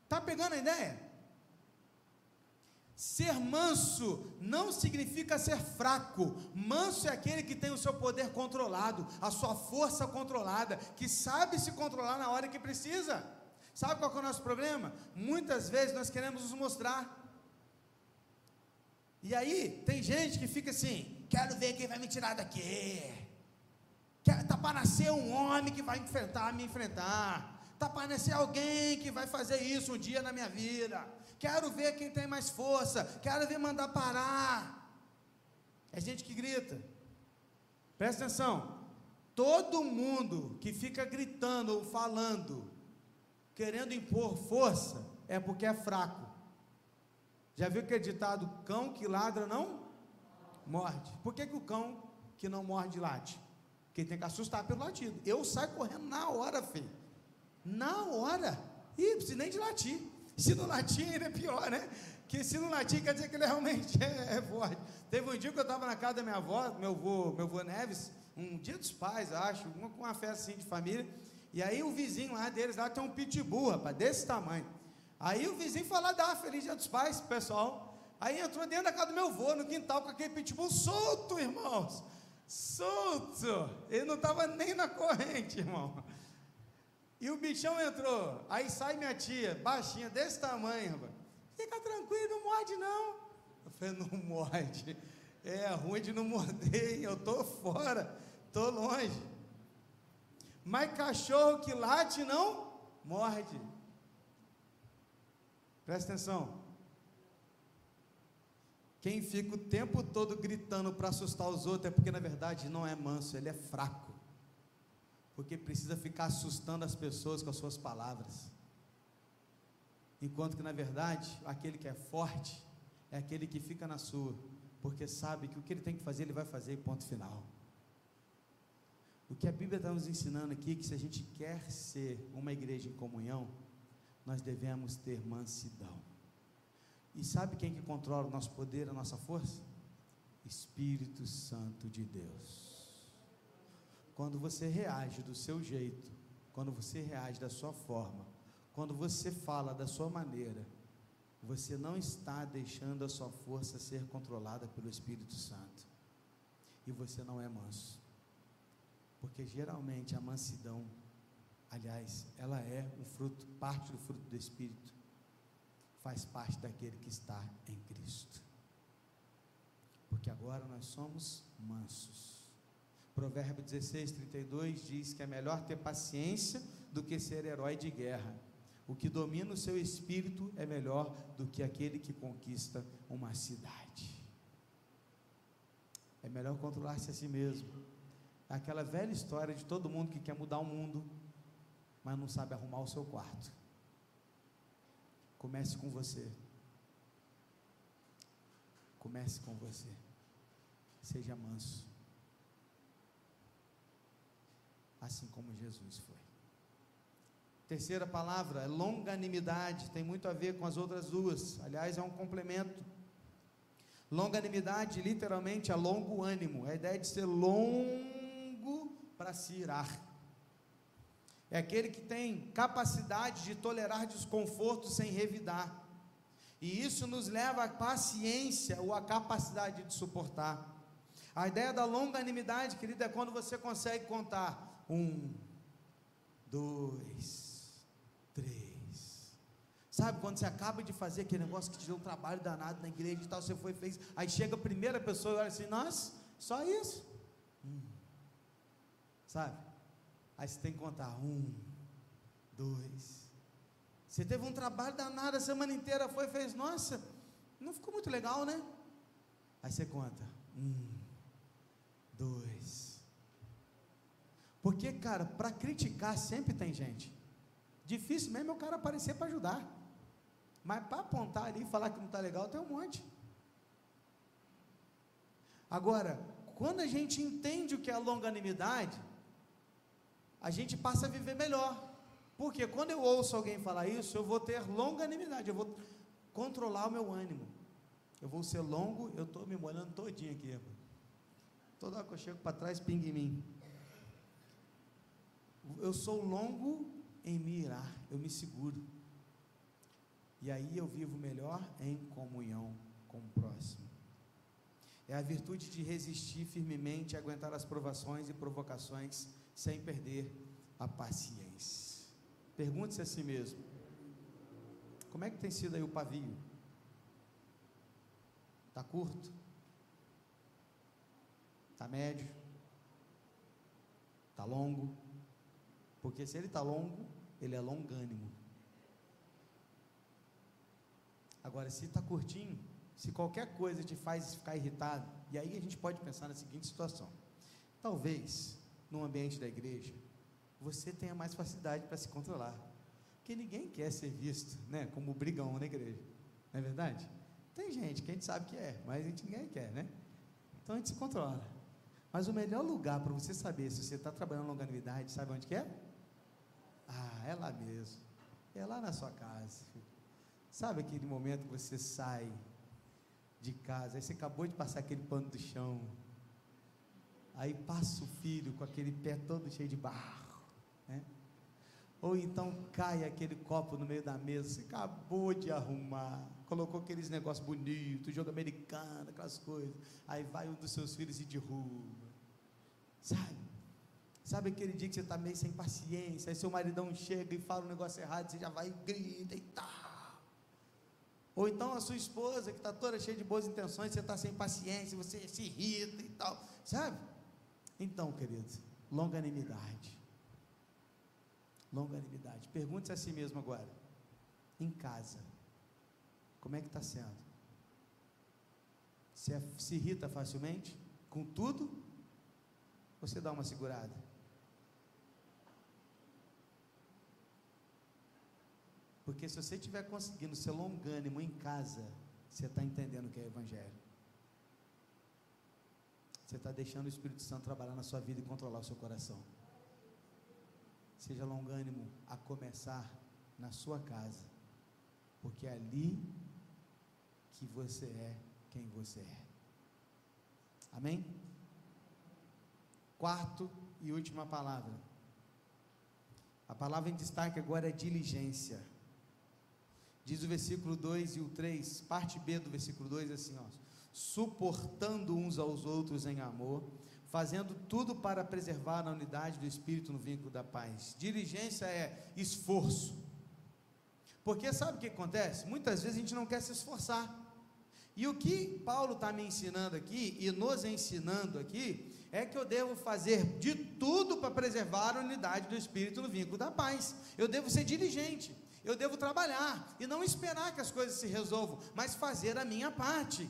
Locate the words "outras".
210.75-211.05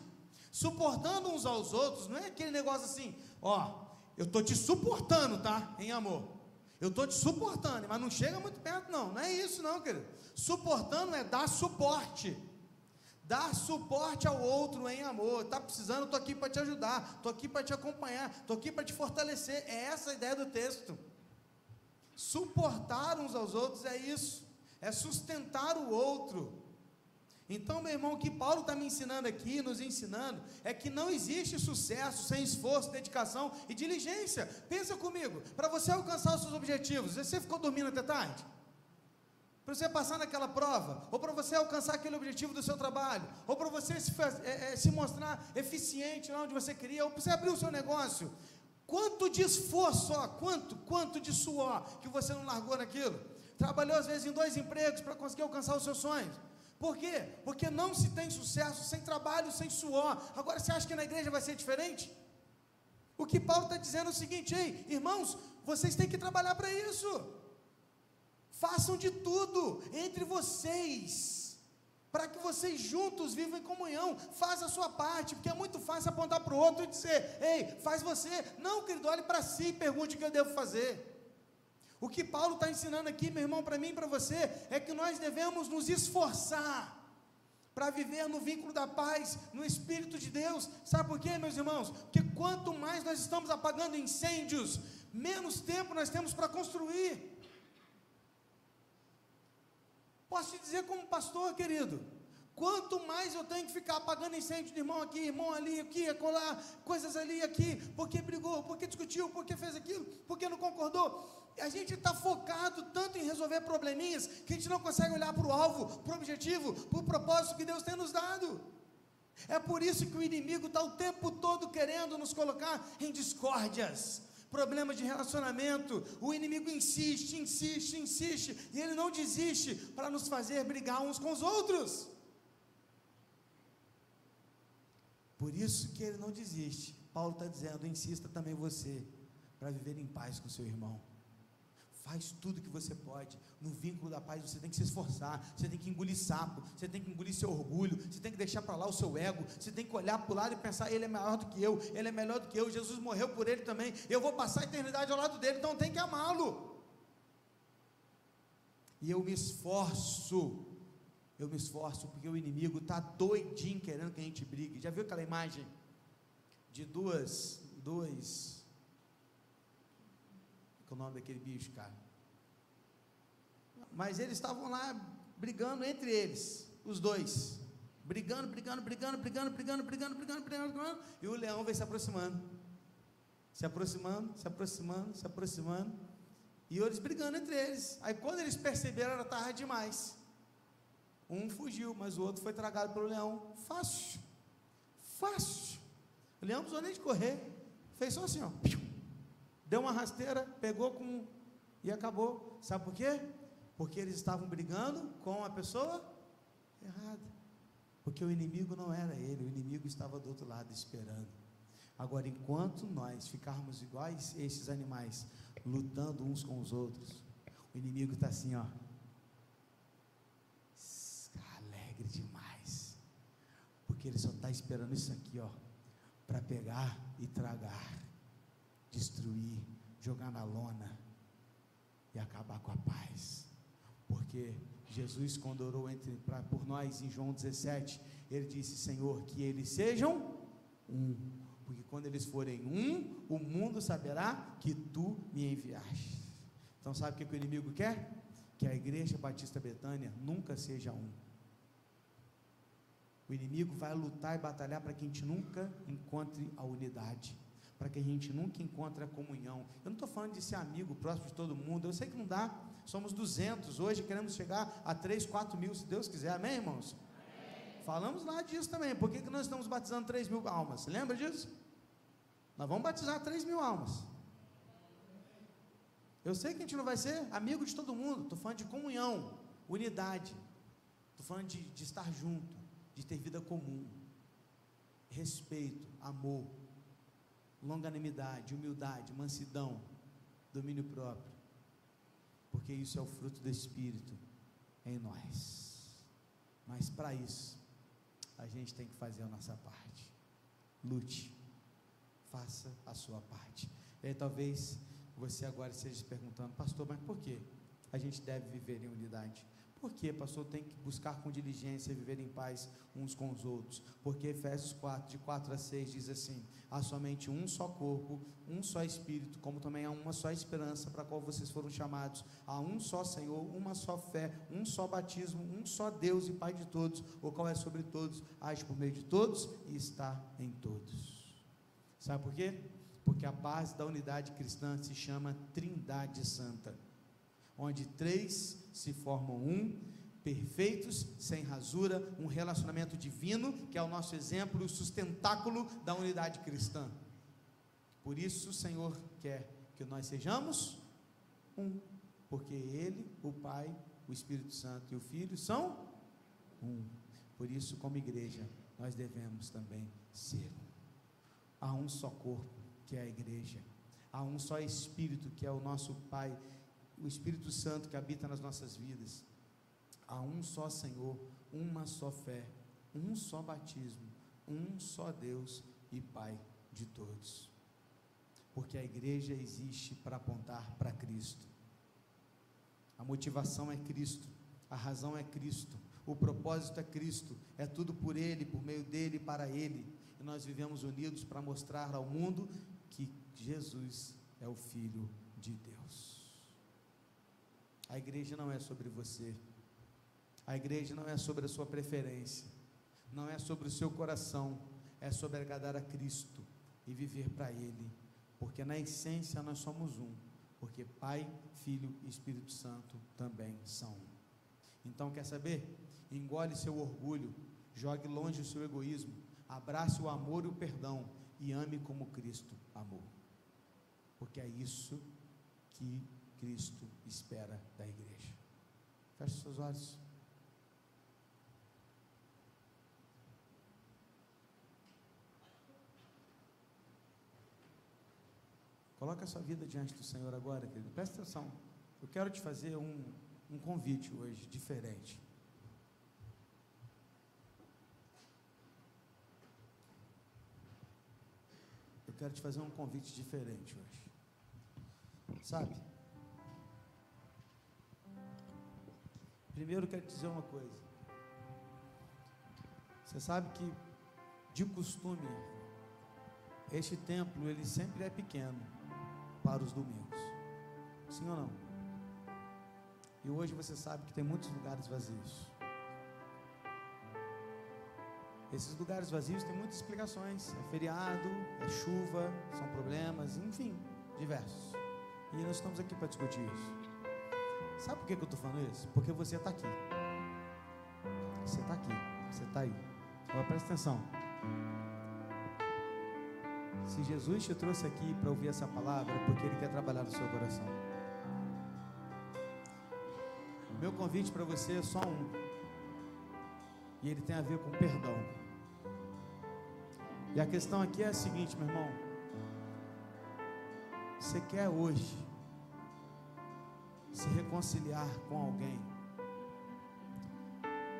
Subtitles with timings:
[0.52, 3.86] Suportando uns aos outros, não é aquele negócio assim, ó,
[4.18, 5.76] eu estou te suportando, tá?
[5.80, 6.40] Em amor.
[6.80, 9.14] Eu estou te suportando, mas não chega muito perto, não.
[9.14, 10.06] Não é isso, não, querido.
[10.34, 12.38] Suportando é dar suporte.
[13.24, 15.46] Dar suporte ao outro em amor.
[15.46, 17.16] Está precisando, estou aqui para te ajudar.
[17.18, 18.32] Estou aqui para te acompanhar.
[18.32, 19.64] Estou aqui para te fortalecer.
[19.68, 20.98] É essa a ideia do texto.
[22.16, 24.49] Suportar uns aos outros é isso.
[24.82, 26.60] É sustentar o outro.
[27.50, 31.10] Então, meu irmão, o que Paulo está me ensinando aqui, nos ensinando, é que não
[31.10, 34.46] existe sucesso sem esforço, dedicação e diligência.
[34.70, 38.46] Pensa comigo, para você alcançar os seus objetivos, você ficou dormindo até tarde?
[39.66, 43.56] Para você passar naquela prova, ou para você alcançar aquele objetivo do seu trabalho, ou
[43.56, 44.14] para você se,
[44.44, 47.72] é, é, se mostrar eficiente lá onde você queria, ou para você abrir o seu
[47.72, 48.32] negócio.
[48.86, 53.20] Quanto de esforço, ó, quanto, quanto de suor que você não largou naquilo?
[53.64, 56.36] Trabalhou às vezes em dois empregos para conseguir alcançar os seus sonhos.
[56.84, 57.16] Por quê?
[57.44, 60.14] Porque não se tem sucesso sem trabalho, sem suor.
[60.42, 62.06] Agora você acha que na igreja vai ser diferente?
[63.18, 66.72] O que Paulo está dizendo é o seguinte, ei, irmãos, vocês têm que trabalhar para
[66.72, 67.10] isso.
[68.50, 71.58] Façam de tudo entre vocês,
[72.14, 74.18] para que vocês juntos vivam em comunhão.
[74.44, 77.78] Faz a sua parte, porque é muito fácil apontar para o outro e dizer, ei,
[77.82, 78.46] faz você.
[78.58, 81.09] Não, querido, olhe para si e pergunte o que eu devo fazer.
[82.00, 84.94] O que Paulo está ensinando aqui, meu irmão, para mim e para você, é que
[84.94, 86.98] nós devemos nos esforçar
[87.76, 90.70] para viver no vínculo da paz, no Espírito de Deus.
[90.86, 91.90] Sabe por quê, meus irmãos?
[91.90, 94.80] Porque quanto mais nós estamos apagando incêndios,
[95.14, 97.38] menos tempo nós temos para construir.
[100.30, 102.00] Posso te dizer como pastor, querido,
[102.60, 106.62] Quanto mais eu tenho que ficar apagando incêndio de irmão aqui, irmão ali, aqui, acolá,
[106.84, 111.94] coisas ali, aqui, porque brigou, porque discutiu, porque fez aquilo, porque não concordou a gente
[111.94, 116.00] está focado tanto em resolver probleminhas que a gente não consegue olhar para o alvo,
[116.04, 118.62] para o objetivo, para o propósito que Deus tem nos dado.
[119.48, 124.22] É por isso que o inimigo está o tempo todo querendo nos colocar em discórdias,
[124.52, 126.04] problemas de relacionamento.
[126.20, 131.32] O inimigo insiste, insiste, insiste, e ele não desiste para nos fazer brigar uns com
[131.32, 132.08] os outros.
[135.38, 136.94] Por isso que ele não desiste.
[137.14, 139.08] Paulo está dizendo: insista também você,
[139.58, 141.02] para viver em paz com seu irmão.
[142.10, 143.38] Faz tudo que você pode.
[143.62, 145.54] No vínculo da paz, você tem que se esforçar.
[145.56, 146.64] Você tem que engolir sapo.
[146.76, 147.96] Você tem que engolir seu orgulho.
[148.12, 149.46] Você tem que deixar para lá o seu ego.
[149.60, 151.80] Você tem que olhar para o lado e pensar: Ele é maior do que eu.
[151.94, 152.72] Ele é melhor do que eu.
[152.72, 153.94] Jesus morreu por ele também.
[154.10, 155.60] Eu vou passar a eternidade ao lado dele.
[155.60, 156.84] Então tem que amá-lo.
[159.00, 160.66] E eu me esforço.
[161.38, 164.82] Eu me esforço porque o inimigo está doidinho querendo que a gente brigue.
[164.82, 165.64] Já viu aquela imagem
[166.72, 168.59] de duas, dois
[170.90, 171.94] que é o nome daquele bicho, cara.
[173.92, 174.94] Mas eles estavam lá
[175.38, 177.60] brigando entre eles, os dois.
[178.04, 181.00] Brigando, brigando, brigando, brigando, brigando, brigando, brigando, brigando, brigando.
[181.22, 182.42] E o leão vem se aproximando.
[183.54, 185.94] Se aproximando, se aproximando, se aproximando.
[186.72, 188.00] E eles brigando entre eles.
[188.02, 190.18] Aí quando eles perceberam, era tarde demais.
[191.30, 193.54] Um fugiu, mas o outro foi tragado pelo leão.
[193.68, 194.20] Fácil.
[195.20, 195.80] Fácil.
[196.42, 197.40] O leão precisou nem de correr.
[198.00, 198.50] Fez só assim, ó
[199.70, 201.28] deu uma rasteira, pegou com
[201.84, 202.58] e acabou.
[202.62, 203.22] Sabe por quê?
[203.78, 206.04] Porque eles estavam brigando com a pessoa
[206.82, 207.40] errada.
[208.04, 211.30] Porque o inimigo não era ele, o inimigo estava do outro lado esperando.
[211.98, 215.28] Agora, enquanto nós ficarmos iguais esses animais,
[215.66, 217.22] lutando uns com os outros,
[217.74, 218.66] o inimigo está assim, ó.
[221.58, 222.98] Alegre demais.
[223.86, 225.50] Porque ele só está esperando isso aqui, ó.
[226.26, 228.09] Para pegar e tragar
[228.92, 229.64] destruir,
[230.00, 231.00] jogar na lona
[232.14, 233.48] e acabar com a paz.
[234.08, 234.56] Porque
[234.88, 239.70] Jesus, quando orou entre, pra, por nós em João 17, ele disse: Senhor, que eles
[239.70, 240.36] sejam
[240.88, 241.16] um.
[241.66, 246.18] Porque quando eles forem um, o mundo saberá que tu me enviaste.
[246.82, 248.18] Então, sabe o que, que o inimigo quer?
[248.58, 251.10] Que a igreja Batista Betânia nunca seja um.
[253.28, 257.38] O inimigo vai lutar e batalhar para que a gente nunca encontre a unidade
[257.80, 259.66] para que a gente nunca encontre a comunhão.
[259.86, 262.26] Eu não estou falando de ser amigo próximo de todo mundo, eu sei que não
[262.26, 262.54] dá,
[262.86, 266.94] somos 200, hoje queremos chegar a 3, 4 mil, se Deus quiser, amém, irmãos?
[266.94, 267.84] Amém.
[267.86, 270.88] Falamos lá disso também, por que, que nós estamos batizando 3 mil almas?
[270.88, 271.48] Lembra disso?
[272.58, 274.04] Nós vamos batizar 3 mil almas.
[276.26, 278.66] Eu sei que a gente não vai ser amigo de todo mundo, estou falando de
[278.66, 280.36] comunhão, unidade,
[281.12, 282.54] estou falando de, de estar junto,
[282.94, 283.88] de ter vida comum,
[285.10, 286.59] respeito, amor,
[287.62, 289.82] longanimidade, humildade, mansidão,
[290.52, 291.34] domínio próprio.
[292.52, 294.18] Porque isso é o fruto do Espírito.
[294.86, 296.04] em nós.
[296.66, 297.60] Mas para isso,
[298.38, 300.10] a gente tem que fazer a nossa parte.
[300.84, 301.38] Lute,
[302.32, 303.70] faça a sua parte.
[304.02, 304.80] E aí, talvez
[305.16, 307.42] você agora esteja se perguntando, pastor, mas por que
[307.92, 309.46] a gente deve viver em unidade?
[309.80, 313.82] Porque, pastor, tem que buscar com diligência viver em paz uns com os outros.
[314.04, 318.62] Porque Efésios 4, de 4 a 6 diz assim: há somente um só corpo, um
[318.62, 322.26] só espírito, como também há uma só esperança para a qual vocês foram chamados.
[322.46, 326.54] Há um só Senhor, uma só fé, um só batismo, um só Deus e Pai
[326.54, 330.52] de todos, o qual é sobre todos, age por meio de todos e está em
[330.52, 331.18] todos.
[332.00, 332.54] Sabe por quê?
[333.06, 336.89] Porque a base da unidade cristã se chama Trindade Santa
[337.60, 339.78] onde três se formam um,
[340.24, 346.40] perfeitos, sem rasura, um relacionamento divino, que é o nosso exemplo o sustentáculo da unidade
[346.40, 346.90] cristã.
[348.02, 350.82] Por isso o Senhor quer que nós sejamos
[351.58, 351.80] um,
[352.30, 353.76] porque Ele, o Pai,
[354.08, 355.78] o Espírito Santo e o Filho são
[356.64, 356.86] um.
[357.38, 360.52] Por isso, como igreja, nós devemos também ser.
[361.60, 362.54] Há um só corpo,
[362.86, 363.62] que é a igreja.
[364.14, 366.38] Há um só Espírito, que é o nosso Pai
[367.02, 369.24] o Espírito Santo que habita nas nossas vidas.
[370.08, 371.20] Há um só Senhor,
[371.52, 372.48] uma só fé,
[372.94, 374.10] um só batismo,
[374.48, 376.40] um só Deus e Pai
[376.72, 377.50] de todos.
[378.54, 381.48] Porque a igreja existe para apontar para Cristo.
[382.98, 384.28] A motivação é Cristo,
[384.70, 389.20] a razão é Cristo, o propósito é Cristo, é tudo por Ele, por meio dele
[389.20, 389.86] para Ele.
[390.20, 392.50] E nós vivemos unidos para mostrar ao mundo
[392.90, 395.79] que Jesus é o Filho de Deus.
[397.90, 399.36] A igreja não é sobre você.
[400.46, 402.48] A igreja não é sobre a sua preferência.
[403.12, 404.62] Não é sobre o seu coração.
[405.02, 406.46] É sobre agradar a Cristo
[406.86, 407.92] e viver para Ele.
[408.38, 410.14] Porque na essência nós somos um.
[410.60, 411.28] Porque Pai,
[411.64, 414.10] Filho e Espírito Santo também são um.
[414.86, 415.78] Então, quer saber?
[416.12, 417.34] Engole seu orgulho.
[417.76, 419.14] Jogue longe o seu egoísmo.
[419.48, 421.10] Abrace o amor e o perdão.
[421.40, 423.04] E ame como Cristo amou.
[424.20, 425.02] Porque é isso
[425.70, 426.04] que
[426.40, 428.34] Cristo espera da igreja.
[429.18, 429.98] Feche seus olhos.
[438.98, 440.90] Coloque a sua vida diante do Senhor agora, querido.
[440.92, 441.52] Presta atenção.
[442.02, 443.04] Eu quero te fazer um,
[443.50, 445.22] um convite hoje, diferente.
[452.08, 454.04] Eu quero te fazer um convite diferente hoje.
[455.44, 455.76] Sabe?
[459.60, 460.80] Primeiro quero dizer uma coisa.
[463.04, 463.74] Você sabe que
[464.54, 465.28] de costume
[466.72, 468.62] este templo ele sempre é pequeno
[469.44, 470.22] para os domingos.
[471.10, 471.50] Sim ou não?
[473.26, 475.52] E hoje você sabe que tem muitos lugares vazios.
[478.54, 480.56] Esses lugares vazios têm muitas explicações.
[480.56, 481.30] É feriado,
[481.60, 483.78] é chuva, são problemas, enfim,
[484.18, 484.72] diversos.
[485.34, 486.89] E nós estamos aqui para discutir isso.
[487.80, 488.88] Sabe por que, eu estou falando isso?
[488.94, 489.66] Porque você está aqui.
[491.46, 491.94] Você está aqui.
[492.30, 492.76] Você está aí.
[493.30, 494.02] Agora presta atenção.
[496.86, 500.10] Se Jesus te trouxe aqui para ouvir essa palavra, é porque Ele quer trabalhar no
[500.10, 500.66] seu coração.
[503.80, 505.30] Meu convite para você é só um.
[507.02, 508.14] E ele tem a ver com perdão.
[510.36, 511.90] E a questão aqui é a seguinte, meu irmão.
[514.20, 515.18] Você quer hoje
[517.20, 518.80] se reconciliar com alguém.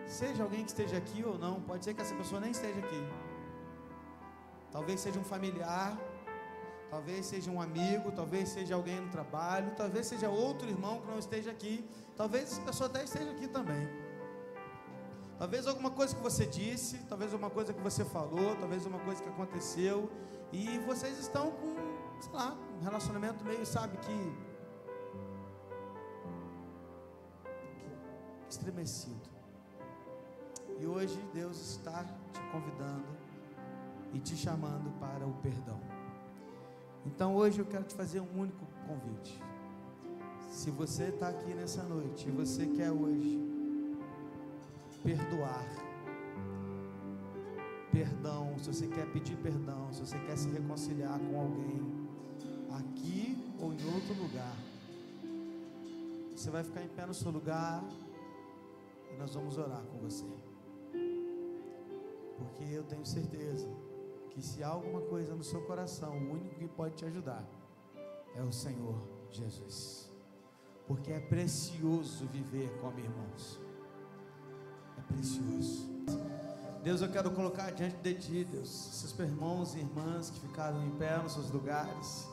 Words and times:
Seja 0.06 0.44
alguém 0.44 0.64
que 0.66 0.72
esteja 0.72 0.98
aqui 0.98 1.24
ou 1.24 1.38
não, 1.38 1.62
pode 1.62 1.86
ser 1.86 1.94
que 1.94 2.02
essa 2.02 2.16
pessoa 2.16 2.42
nem 2.42 2.52
esteja 2.52 2.80
aqui. 2.80 3.04
Talvez 4.72 5.00
seja 5.00 5.20
um 5.20 5.24
familiar, 5.24 5.98
talvez 6.90 7.26
seja 7.26 7.50
um 7.50 7.62
amigo, 7.62 8.12
talvez 8.12 8.50
seja 8.50 8.76
alguém 8.76 9.00
no 9.00 9.10
trabalho, 9.10 9.72
talvez 9.78 10.08
seja 10.08 10.30
outro 10.30 10.68
irmão 10.68 11.00
que 11.02 11.08
não 11.08 11.20
esteja 11.20 11.52
aqui, 11.52 11.88
talvez 12.18 12.52
essa 12.52 12.62
pessoa 12.62 12.90
até 12.90 13.04
esteja 13.04 13.32
aqui 13.32 13.48
também. 13.48 13.88
Talvez 15.38 15.68
alguma 15.68 15.92
coisa 15.92 16.14
que 16.14 16.22
você 16.22 16.46
disse, 16.46 16.98
talvez 17.08 17.32
alguma 17.32 17.50
coisa 17.50 17.72
que 17.74 17.82
você 17.82 18.04
falou, 18.04 18.58
talvez 18.58 18.86
uma 18.86 19.00
coisa 19.00 19.24
que 19.24 19.30
aconteceu, 19.30 20.12
e 20.52 20.80
vocês 20.80 21.18
estão 21.18 21.52
com, 21.52 21.76
sei 22.20 22.34
lá, 22.34 22.58
um 22.78 22.84
relacionamento 22.84 23.46
meio, 23.46 23.66
sabe, 23.66 23.96
que 24.00 24.49
estremecido. 28.50 29.30
E 30.80 30.86
hoje 30.86 31.20
Deus 31.34 31.60
está 31.60 32.04
te 32.04 32.40
convidando 32.52 33.06
e 34.14 34.20
te 34.20 34.36
chamando 34.36 34.92
para 35.00 35.26
o 35.26 35.34
perdão. 35.36 35.80
Então 37.06 37.36
hoje 37.36 37.60
eu 37.60 37.66
quero 37.66 37.84
te 37.84 37.94
fazer 37.94 38.20
um 38.20 38.40
único 38.40 38.66
convite. 38.88 39.42
Se 40.50 40.72
você 40.72 41.06
está 41.06 41.30
aqui 41.30 41.54
nessa 41.54 41.84
noite 41.84 42.28
e 42.28 42.32
você 42.32 42.66
quer 42.66 42.92
hoje 42.92 43.40
perdoar, 45.04 45.66
perdão, 47.92 48.58
se 48.60 48.74
você 48.74 48.88
quer 48.88 49.06
pedir 49.12 49.38
perdão, 49.38 49.92
se 49.94 50.00
você 50.00 50.18
quer 50.20 50.38
se 50.38 50.50
reconciliar 50.50 51.20
com 51.20 51.40
alguém, 51.40 52.10
aqui 52.80 53.38
ou 53.60 53.74
em 53.74 53.94
outro 53.94 54.14
lugar, 54.16 54.56
você 56.36 56.50
vai 56.50 56.64
ficar 56.64 56.82
em 56.84 56.88
pé 56.88 57.06
no 57.06 57.14
seu 57.14 57.32
lugar 57.32 57.84
e 59.12 59.18
nós 59.18 59.34
vamos 59.34 59.58
orar 59.58 59.84
com 59.84 59.98
você. 59.98 60.26
Porque 62.38 62.64
eu 62.64 62.84
tenho 62.84 63.06
certeza 63.06 63.68
que 64.30 64.42
se 64.42 64.64
há 64.64 64.70
alguma 64.70 65.02
coisa 65.02 65.36
no 65.36 65.44
seu 65.44 65.62
coração, 65.64 66.18
o 66.18 66.32
único 66.32 66.56
que 66.56 66.68
pode 66.68 66.96
te 66.96 67.06
ajudar 67.06 67.46
é 68.36 68.42
o 68.42 68.52
Senhor 68.52 68.96
Jesus. 69.30 70.10
Porque 70.88 71.12
é 71.12 71.20
precioso 71.20 72.26
viver 72.28 72.70
como 72.80 73.00
irmãos. 73.00 73.60
precioso. 75.08 75.90
Deus, 76.84 77.02
eu 77.02 77.12
quero 77.12 77.32
colocar 77.32 77.72
diante 77.72 77.98
de 77.98 78.14
Ti, 78.14 78.44
Deus, 78.46 78.70
esses 78.94 79.20
irmãos 79.20 79.76
e 79.76 79.80
irmãs 79.80 80.30
que 80.30 80.40
ficaram 80.40 80.82
em 80.86 80.92
pé 80.92 81.18
nos 81.18 81.34
seus 81.34 81.52
lugares. 81.52 82.29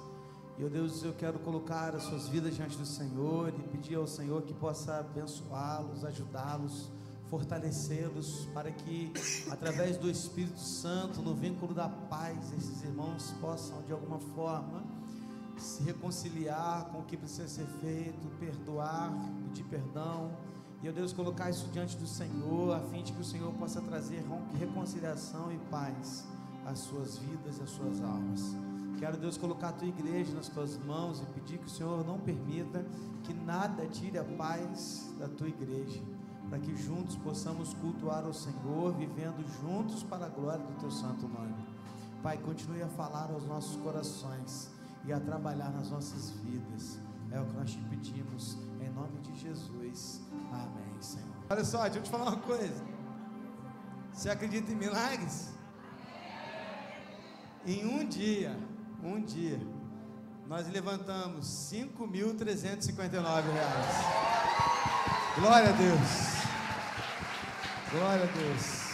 E, 0.59 0.65
oh 0.65 0.71
Deus, 0.71 1.03
eu 1.03 1.13
quero 1.13 1.39
colocar 1.41 1.95
as 1.95 2.05
suas 2.05 2.29
vidas 2.29 2.55
diante 2.55 2.79
do 2.79 2.87
Senhor 2.87 3.51
e 3.51 3.63
pedir 3.69 3.97
ao 3.97 4.07
Senhor 4.07 4.41
que 4.41 4.55
possa 4.55 5.01
abençoá-los, 5.01 6.03
ajudá-los, 6.03 6.91
fortalecê-los, 7.29 8.47
para 8.55 8.73
que, 8.73 9.13
através 9.51 9.99
do 9.99 10.09
Espírito 10.09 10.59
Santo, 10.59 11.21
no 11.21 11.35
vínculo 11.35 11.75
da 11.75 11.91
paz, 11.91 12.55
esses 12.57 12.83
irmãos 12.83 13.35
possam, 13.39 13.83
de 13.83 13.93
alguma 13.93 14.19
forma, 14.19 14.83
se 15.59 15.83
reconciliar 15.83 16.87
com 16.87 17.01
o 17.01 17.05
que 17.05 17.19
precisa 17.19 17.49
ser 17.49 17.67
feito, 17.83 18.27
perdoar, 18.41 19.13
pedir 19.49 19.65
perdão. 19.65 20.31
E, 20.83 20.89
ó 20.89 20.93
Deus, 20.93 21.13
colocar 21.13 21.51
isso 21.51 21.69
diante 21.69 21.99
do 21.99 22.07
Senhor, 22.07 22.75
a 22.75 22.81
fim 22.81 23.03
de 23.03 23.13
que 23.13 23.21
o 23.21 23.25
Senhor 23.25 23.53
possa 23.55 23.83
trazer 23.83 24.25
reconciliação 24.59 25.53
e 25.53 25.59
paz 25.71 26.27
às 26.65 26.79
suas 26.79 27.19
vidas 27.19 27.59
e 27.59 27.63
às 27.63 27.71
suas 27.71 28.01
almas. 28.01 28.66
Quero, 28.99 29.18
Deus, 29.18 29.36
colocar 29.36 29.68
a 29.68 29.72
tua 29.72 29.88
igreja 29.88 30.34
nas 30.34 30.49
tuas 30.49 30.78
mãos 30.78 31.20
e 31.20 31.26
pedir 31.26 31.59
que 31.59 31.66
o 31.66 31.70
Senhor 31.70 32.05
não 32.05 32.18
permita 32.18 32.84
que 33.24 33.34
nada 33.34 33.86
tire 33.86 34.16
a 34.16 34.24
paz 34.24 35.12
da 35.18 35.28
tua 35.28 35.49
igreja, 35.49 36.03
para 36.49 36.59
que 36.59 36.74
juntos 36.74 37.14
possamos 37.16 37.74
cultuar 37.74 38.24
o 38.24 38.32
Senhor, 38.32 38.94
vivendo 38.94 39.44
juntos 39.61 40.03
para 40.03 40.26
a 40.26 40.28
glória 40.30 40.64
do 40.64 40.80
teu 40.80 40.90
santo 40.90 41.28
nome. 41.28 41.55
Pai, 42.22 42.38
continue 42.38 42.82
a 42.82 42.88
falar 42.88 43.30
aos 43.30 43.44
nossos 43.44 43.76
corações 43.82 44.70
e 45.05 45.12
a 45.12 45.20
trabalhar 45.20 45.70
nas 45.70 45.90
nossas 45.90 46.30
vidas. 46.30 46.99
É 47.30 47.38
o 47.38 47.44
que 47.44 47.53
nós 47.53 47.70
te 47.72 47.78
pedimos, 47.90 48.57
em 48.80 48.88
nome 48.90 49.20
de 49.20 49.36
Jesus. 49.36 50.22
Amém, 50.51 51.03
Senhor. 51.03 51.36
Olha 51.51 51.64
só, 51.64 51.82
deixa 51.82 51.99
eu 51.99 52.03
te 52.03 52.11
falar 52.11 52.30
uma 52.30 52.38
coisa. 52.38 52.82
Você 54.12 54.30
acredita 54.30 54.72
em 54.72 54.74
milagres? 54.74 55.53
Em 57.66 57.84
um 57.84 58.07
dia 58.07 58.57
um 59.07 59.21
dia, 59.21 59.61
nós 60.49 60.69
levantamos 60.69 61.47
5.359 61.73 63.53
reais. 63.53 63.97
Glória 65.39 65.69
a 65.69 65.73
Deus. 65.73 66.01
Glória 67.93 68.25
a 68.25 68.27
Deus. 68.27 68.87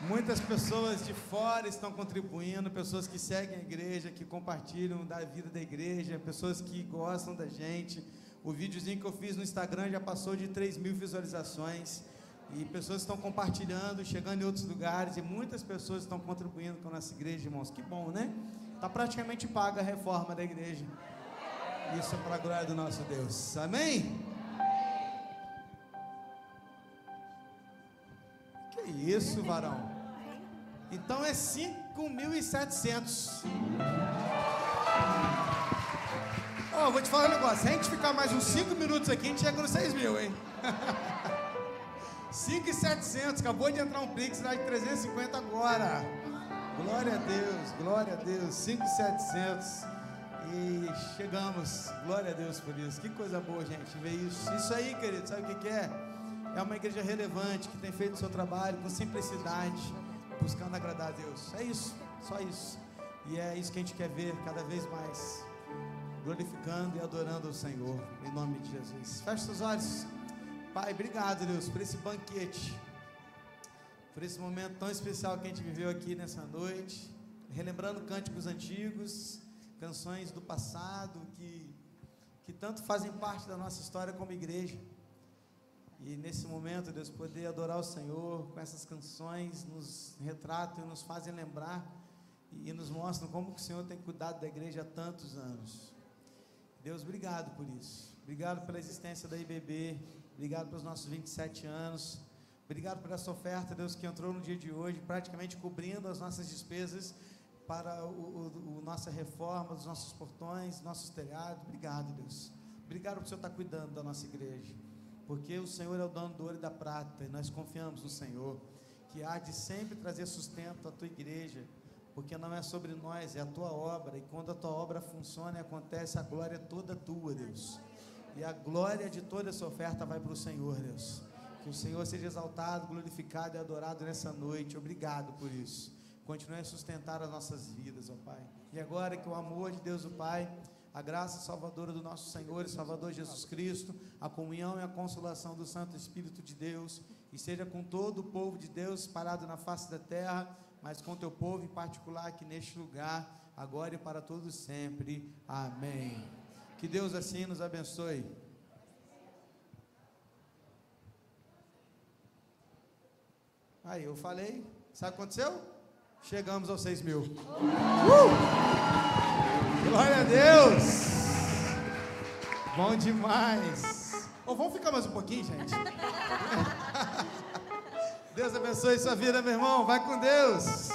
Muitas 0.00 0.40
pessoas 0.40 1.06
de 1.06 1.12
fora 1.12 1.68
estão 1.68 1.92
contribuindo, 1.92 2.70
pessoas 2.70 3.06
que 3.06 3.18
seguem 3.18 3.58
a 3.58 3.60
igreja, 3.60 4.10
que 4.10 4.24
compartilham 4.24 5.04
da 5.04 5.20
vida 5.20 5.48
da 5.50 5.60
igreja, 5.60 6.18
pessoas 6.18 6.60
que 6.60 6.82
gostam 6.82 7.34
da 7.36 7.46
gente. 7.46 8.02
O 8.42 8.52
videozinho 8.52 8.98
que 8.98 9.06
eu 9.06 9.12
fiz 9.12 9.36
no 9.36 9.42
Instagram 9.42 9.90
já 9.90 10.00
passou 10.00 10.34
de 10.34 10.48
3 10.48 10.76
mil 10.78 10.94
visualizações. 10.94 12.02
E 12.54 12.64
pessoas 12.66 13.00
estão 13.00 13.16
compartilhando, 13.16 14.04
chegando 14.04 14.42
em 14.42 14.44
outros 14.44 14.64
lugares, 14.64 15.16
e 15.16 15.22
muitas 15.22 15.62
pessoas 15.62 16.02
estão 16.02 16.18
contribuindo 16.18 16.76
com 16.82 16.88
a 16.88 16.92
nossa 16.92 17.14
igreja, 17.14 17.46
irmãos. 17.46 17.70
Que 17.70 17.82
bom, 17.82 18.10
né? 18.10 18.30
Está 18.74 18.88
praticamente 18.88 19.46
paga 19.48 19.80
a 19.80 19.84
reforma 19.84 20.34
da 20.34 20.42
igreja. 20.42 20.84
Isso 21.98 22.14
é 22.14 22.18
para 22.18 22.34
a 22.34 22.38
glória 22.38 22.66
do 22.66 22.74
nosso 22.74 23.02
Deus. 23.04 23.56
Amém? 23.56 24.20
Que 28.72 28.82
isso, 28.90 29.42
varão? 29.42 29.90
Então 30.90 31.24
é 31.24 31.32
5.700. 31.32 33.44
Ó, 36.74 36.88
oh, 36.88 36.90
vou 36.90 37.00
te 37.00 37.08
falar 37.08 37.28
um 37.28 37.30
negócio. 37.30 37.58
Se 37.58 37.68
a 37.68 37.72
gente 37.72 37.88
ficar 37.88 38.12
mais 38.12 38.32
uns 38.32 38.44
5 38.44 38.74
minutos 38.74 39.08
aqui, 39.08 39.26
a 39.26 39.30
gente 39.30 39.40
chega 39.40 39.62
nos 39.62 39.70
6 39.70 39.94
mil, 39.94 40.20
hein? 40.20 40.34
5,700, 42.32 43.40
acabou 43.42 43.70
de 43.70 43.78
entrar 43.78 44.00
um 44.00 44.08
Pix 44.08 44.40
lá 44.40 44.54
de 44.54 44.64
350 44.64 45.36
agora. 45.36 46.02
Glória 46.82 47.14
a 47.14 47.18
Deus, 47.18 47.72
glória 47.78 48.14
a 48.14 48.16
Deus, 48.16 48.54
5,700. 48.54 49.84
E 50.54 51.16
chegamos, 51.16 51.90
glória 52.06 52.30
a 52.30 52.34
Deus 52.34 52.58
por 52.58 52.76
isso. 52.78 53.00
Que 53.02 53.10
coisa 53.10 53.38
boa, 53.38 53.64
gente, 53.66 53.96
ver 53.98 54.14
isso. 54.14 54.52
Isso 54.54 54.72
aí, 54.72 54.94
querido, 54.94 55.28
sabe 55.28 55.42
o 55.42 55.58
que, 55.58 55.68
é? 55.68 55.90
É 56.56 56.62
uma 56.62 56.74
igreja 56.74 57.02
relevante 57.02 57.68
que 57.68 57.76
tem 57.76 57.92
feito 57.92 58.14
o 58.14 58.16
seu 58.16 58.30
trabalho 58.30 58.78
com 58.78 58.88
simplicidade, 58.88 59.94
buscando 60.40 60.74
agradar 60.74 61.08
a 61.08 61.12
Deus. 61.12 61.52
É 61.58 61.62
isso, 61.62 61.94
só 62.22 62.40
isso. 62.40 62.78
E 63.26 63.38
é 63.38 63.56
isso 63.56 63.70
que 63.70 63.78
a 63.78 63.82
gente 63.82 63.94
quer 63.94 64.08
ver 64.08 64.34
cada 64.44 64.64
vez 64.64 64.90
mais, 64.90 65.44
glorificando 66.24 66.96
e 66.96 67.00
adorando 67.00 67.48
o 67.48 67.54
Senhor, 67.54 68.02
em 68.24 68.32
nome 68.32 68.58
de 68.60 68.72
Jesus. 68.72 69.20
Feche 69.20 69.44
seus 69.44 69.60
olhos. 69.60 70.06
Pai, 70.74 70.90
obrigado, 70.94 71.44
Deus, 71.44 71.68
por 71.68 71.82
esse 71.82 71.98
banquete, 71.98 72.74
por 74.14 74.22
esse 74.22 74.38
momento 74.38 74.78
tão 74.78 74.90
especial 74.90 75.38
que 75.38 75.44
a 75.44 75.48
gente 75.48 75.62
viveu 75.62 75.90
aqui 75.90 76.14
nessa 76.14 76.46
noite, 76.46 77.14
relembrando 77.50 78.00
cânticos 78.06 78.46
antigos, 78.46 79.42
canções 79.78 80.30
do 80.30 80.40
passado 80.40 81.20
que, 81.36 81.74
que 82.44 82.54
tanto 82.54 82.82
fazem 82.84 83.12
parte 83.12 83.46
da 83.46 83.54
nossa 83.54 83.82
história 83.82 84.14
como 84.14 84.32
igreja. 84.32 84.80
E 86.00 86.16
nesse 86.16 86.46
momento, 86.46 86.90
Deus, 86.90 87.10
poder 87.10 87.44
adorar 87.48 87.78
o 87.78 87.84
Senhor 87.84 88.46
com 88.54 88.58
essas 88.58 88.86
canções 88.86 89.66
nos 89.66 90.16
retratam 90.22 90.84
e 90.84 90.88
nos 90.88 91.02
fazem 91.02 91.34
lembrar 91.34 91.86
e 92.50 92.72
nos 92.72 92.88
mostram 92.88 93.28
como 93.28 93.52
o 93.52 93.58
Senhor 93.58 93.84
tem 93.84 93.98
cuidado 93.98 94.40
da 94.40 94.48
igreja 94.48 94.80
há 94.80 94.84
tantos 94.86 95.36
anos. 95.36 95.92
Deus, 96.82 97.02
obrigado 97.02 97.54
por 97.56 97.68
isso. 97.68 98.10
Obrigado 98.22 98.64
pela 98.64 98.78
existência 98.78 99.28
da 99.28 99.36
IBB, 99.36 100.00
Obrigado 100.34 100.68
pelos 100.68 100.82
nossos 100.82 101.06
27 101.06 101.66
anos. 101.66 102.20
Obrigado 102.64 103.02
por 103.02 103.10
essa 103.10 103.30
oferta, 103.30 103.74
Deus, 103.74 103.94
que 103.94 104.06
entrou 104.06 104.32
no 104.32 104.40
dia 104.40 104.56
de 104.56 104.72
hoje, 104.72 105.00
praticamente 105.00 105.56
cobrindo 105.56 106.08
as 106.08 106.20
nossas 106.20 106.48
despesas 106.48 107.14
para 107.66 108.04
o, 108.04 108.80
nossa 108.84 109.10
reforma 109.10 109.74
dos 109.74 109.86
nossos 109.86 110.12
portões, 110.12 110.80
nossos 110.80 111.10
telhados. 111.10 111.62
Obrigado, 111.64 112.12
Deus. 112.14 112.50
Obrigado 112.84 113.16
por 113.16 113.24
o 113.24 113.26
Senhor 113.26 113.38
estar 113.38 113.50
cuidando 113.50 113.92
da 113.92 114.02
nossa 114.02 114.26
igreja. 114.26 114.74
Porque 115.26 115.58
o 115.58 115.66
Senhor 115.66 115.98
é 116.00 116.04
o 116.04 116.08
dono 116.08 116.34
do 116.34 116.44
ouro 116.44 116.56
e 116.56 116.60
da 116.60 116.70
prata, 116.70 117.24
e 117.24 117.28
nós 117.28 117.48
confiamos 117.48 118.02
no 118.02 118.08
Senhor, 118.08 118.60
que 119.10 119.22
há 119.22 119.38
de 119.38 119.52
sempre 119.52 119.94
trazer 119.96 120.26
sustento 120.26 120.88
à 120.88 120.92
tua 120.92 121.06
igreja, 121.06 121.64
porque 122.14 122.36
não 122.36 122.52
é 122.52 122.62
sobre 122.62 122.94
nós, 122.94 123.36
é 123.36 123.40
a 123.40 123.46
tua 123.46 123.72
obra, 123.72 124.18
e 124.18 124.22
quando 124.22 124.50
a 124.50 124.54
tua 124.54 124.70
obra 124.70 125.00
funciona 125.00 125.58
e 125.58 125.60
acontece, 125.60 126.18
a 126.18 126.22
glória 126.22 126.56
é 126.56 126.58
toda 126.58 126.96
tua, 126.96 127.34
Deus. 127.34 127.80
E 128.36 128.44
a 128.44 128.52
glória 128.52 129.08
de 129.10 129.20
toda 129.20 129.50
essa 129.50 129.66
oferta 129.66 130.04
vai 130.06 130.18
para 130.18 130.32
o 130.32 130.36
Senhor, 130.36 130.76
Deus. 130.76 131.22
Que 131.62 131.68
o 131.68 131.74
Senhor 131.74 132.04
seja 132.06 132.26
exaltado, 132.26 132.86
glorificado 132.86 133.56
e 133.56 133.60
adorado 133.60 134.04
nessa 134.04 134.32
noite. 134.32 134.76
Obrigado 134.76 135.32
por 135.34 135.52
isso. 135.52 135.92
Continue 136.24 136.60
a 136.60 136.64
sustentar 136.64 137.22
as 137.22 137.30
nossas 137.30 137.70
vidas, 137.70 138.08
ó 138.08 138.16
Pai. 138.24 138.42
E 138.72 138.80
agora 138.80 139.16
que 139.16 139.28
o 139.28 139.34
amor 139.34 139.70
de 139.70 139.80
Deus, 139.80 140.04
o 140.04 140.10
Pai, 140.10 140.50
a 140.94 141.00
graça 141.00 141.40
salvadora 141.40 141.92
do 141.92 142.02
nosso 142.02 142.30
Senhor 142.30 142.64
e 142.64 142.68
Salvador 142.68 143.12
Jesus 143.12 143.44
Cristo, 143.44 143.94
a 144.20 144.28
comunhão 144.28 144.78
e 144.78 144.82
a 144.82 144.88
consolação 144.88 145.54
do 145.54 145.66
Santo 145.66 145.96
Espírito 145.96 146.42
de 146.42 146.54
Deus, 146.54 147.00
e 147.32 147.38
seja 147.38 147.64
com 147.64 147.82
todo 147.82 148.18
o 148.18 148.24
povo 148.24 148.58
de 148.58 148.68
Deus 148.68 149.06
parado 149.06 149.46
na 149.46 149.56
face 149.56 149.90
da 149.90 149.98
terra, 149.98 150.56
mas 150.82 151.00
com 151.00 151.16
teu 151.16 151.30
povo 151.30 151.64
em 151.64 151.68
particular 151.68 152.26
aqui 152.26 152.44
neste 152.44 152.78
lugar, 152.78 153.52
agora 153.56 153.94
e 153.94 153.98
para 153.98 154.20
todos 154.20 154.54
sempre. 154.54 155.34
Amém. 155.48 156.41
Que 156.82 156.88
Deus 156.88 157.14
assim 157.14 157.46
nos 157.46 157.60
abençoe. 157.60 158.26
Aí, 163.84 164.02
eu 164.02 164.16
falei, 164.16 164.66
sabe 164.92 165.12
o 165.12 165.14
que 165.14 165.22
aconteceu? 165.22 165.62
Chegamos 166.24 166.68
aos 166.68 166.80
6 166.80 167.02
mil. 167.02 167.20
Uh! 167.20 168.30
Glória 169.88 170.22
a 170.22 170.24
Deus! 170.24 170.82
Bom 172.76 172.96
demais! 172.96 174.28
Oh, 174.44 174.56
vamos 174.56 174.72
ficar 174.72 174.90
mais 174.90 175.06
um 175.06 175.12
pouquinho, 175.12 175.44
gente? 175.44 175.72
Deus 178.34 178.56
abençoe 178.56 178.98
sua 178.98 179.14
vida, 179.14 179.40
meu 179.40 179.52
irmão. 179.52 179.86
Vai 179.86 180.04
com 180.04 180.18
Deus. 180.18 180.88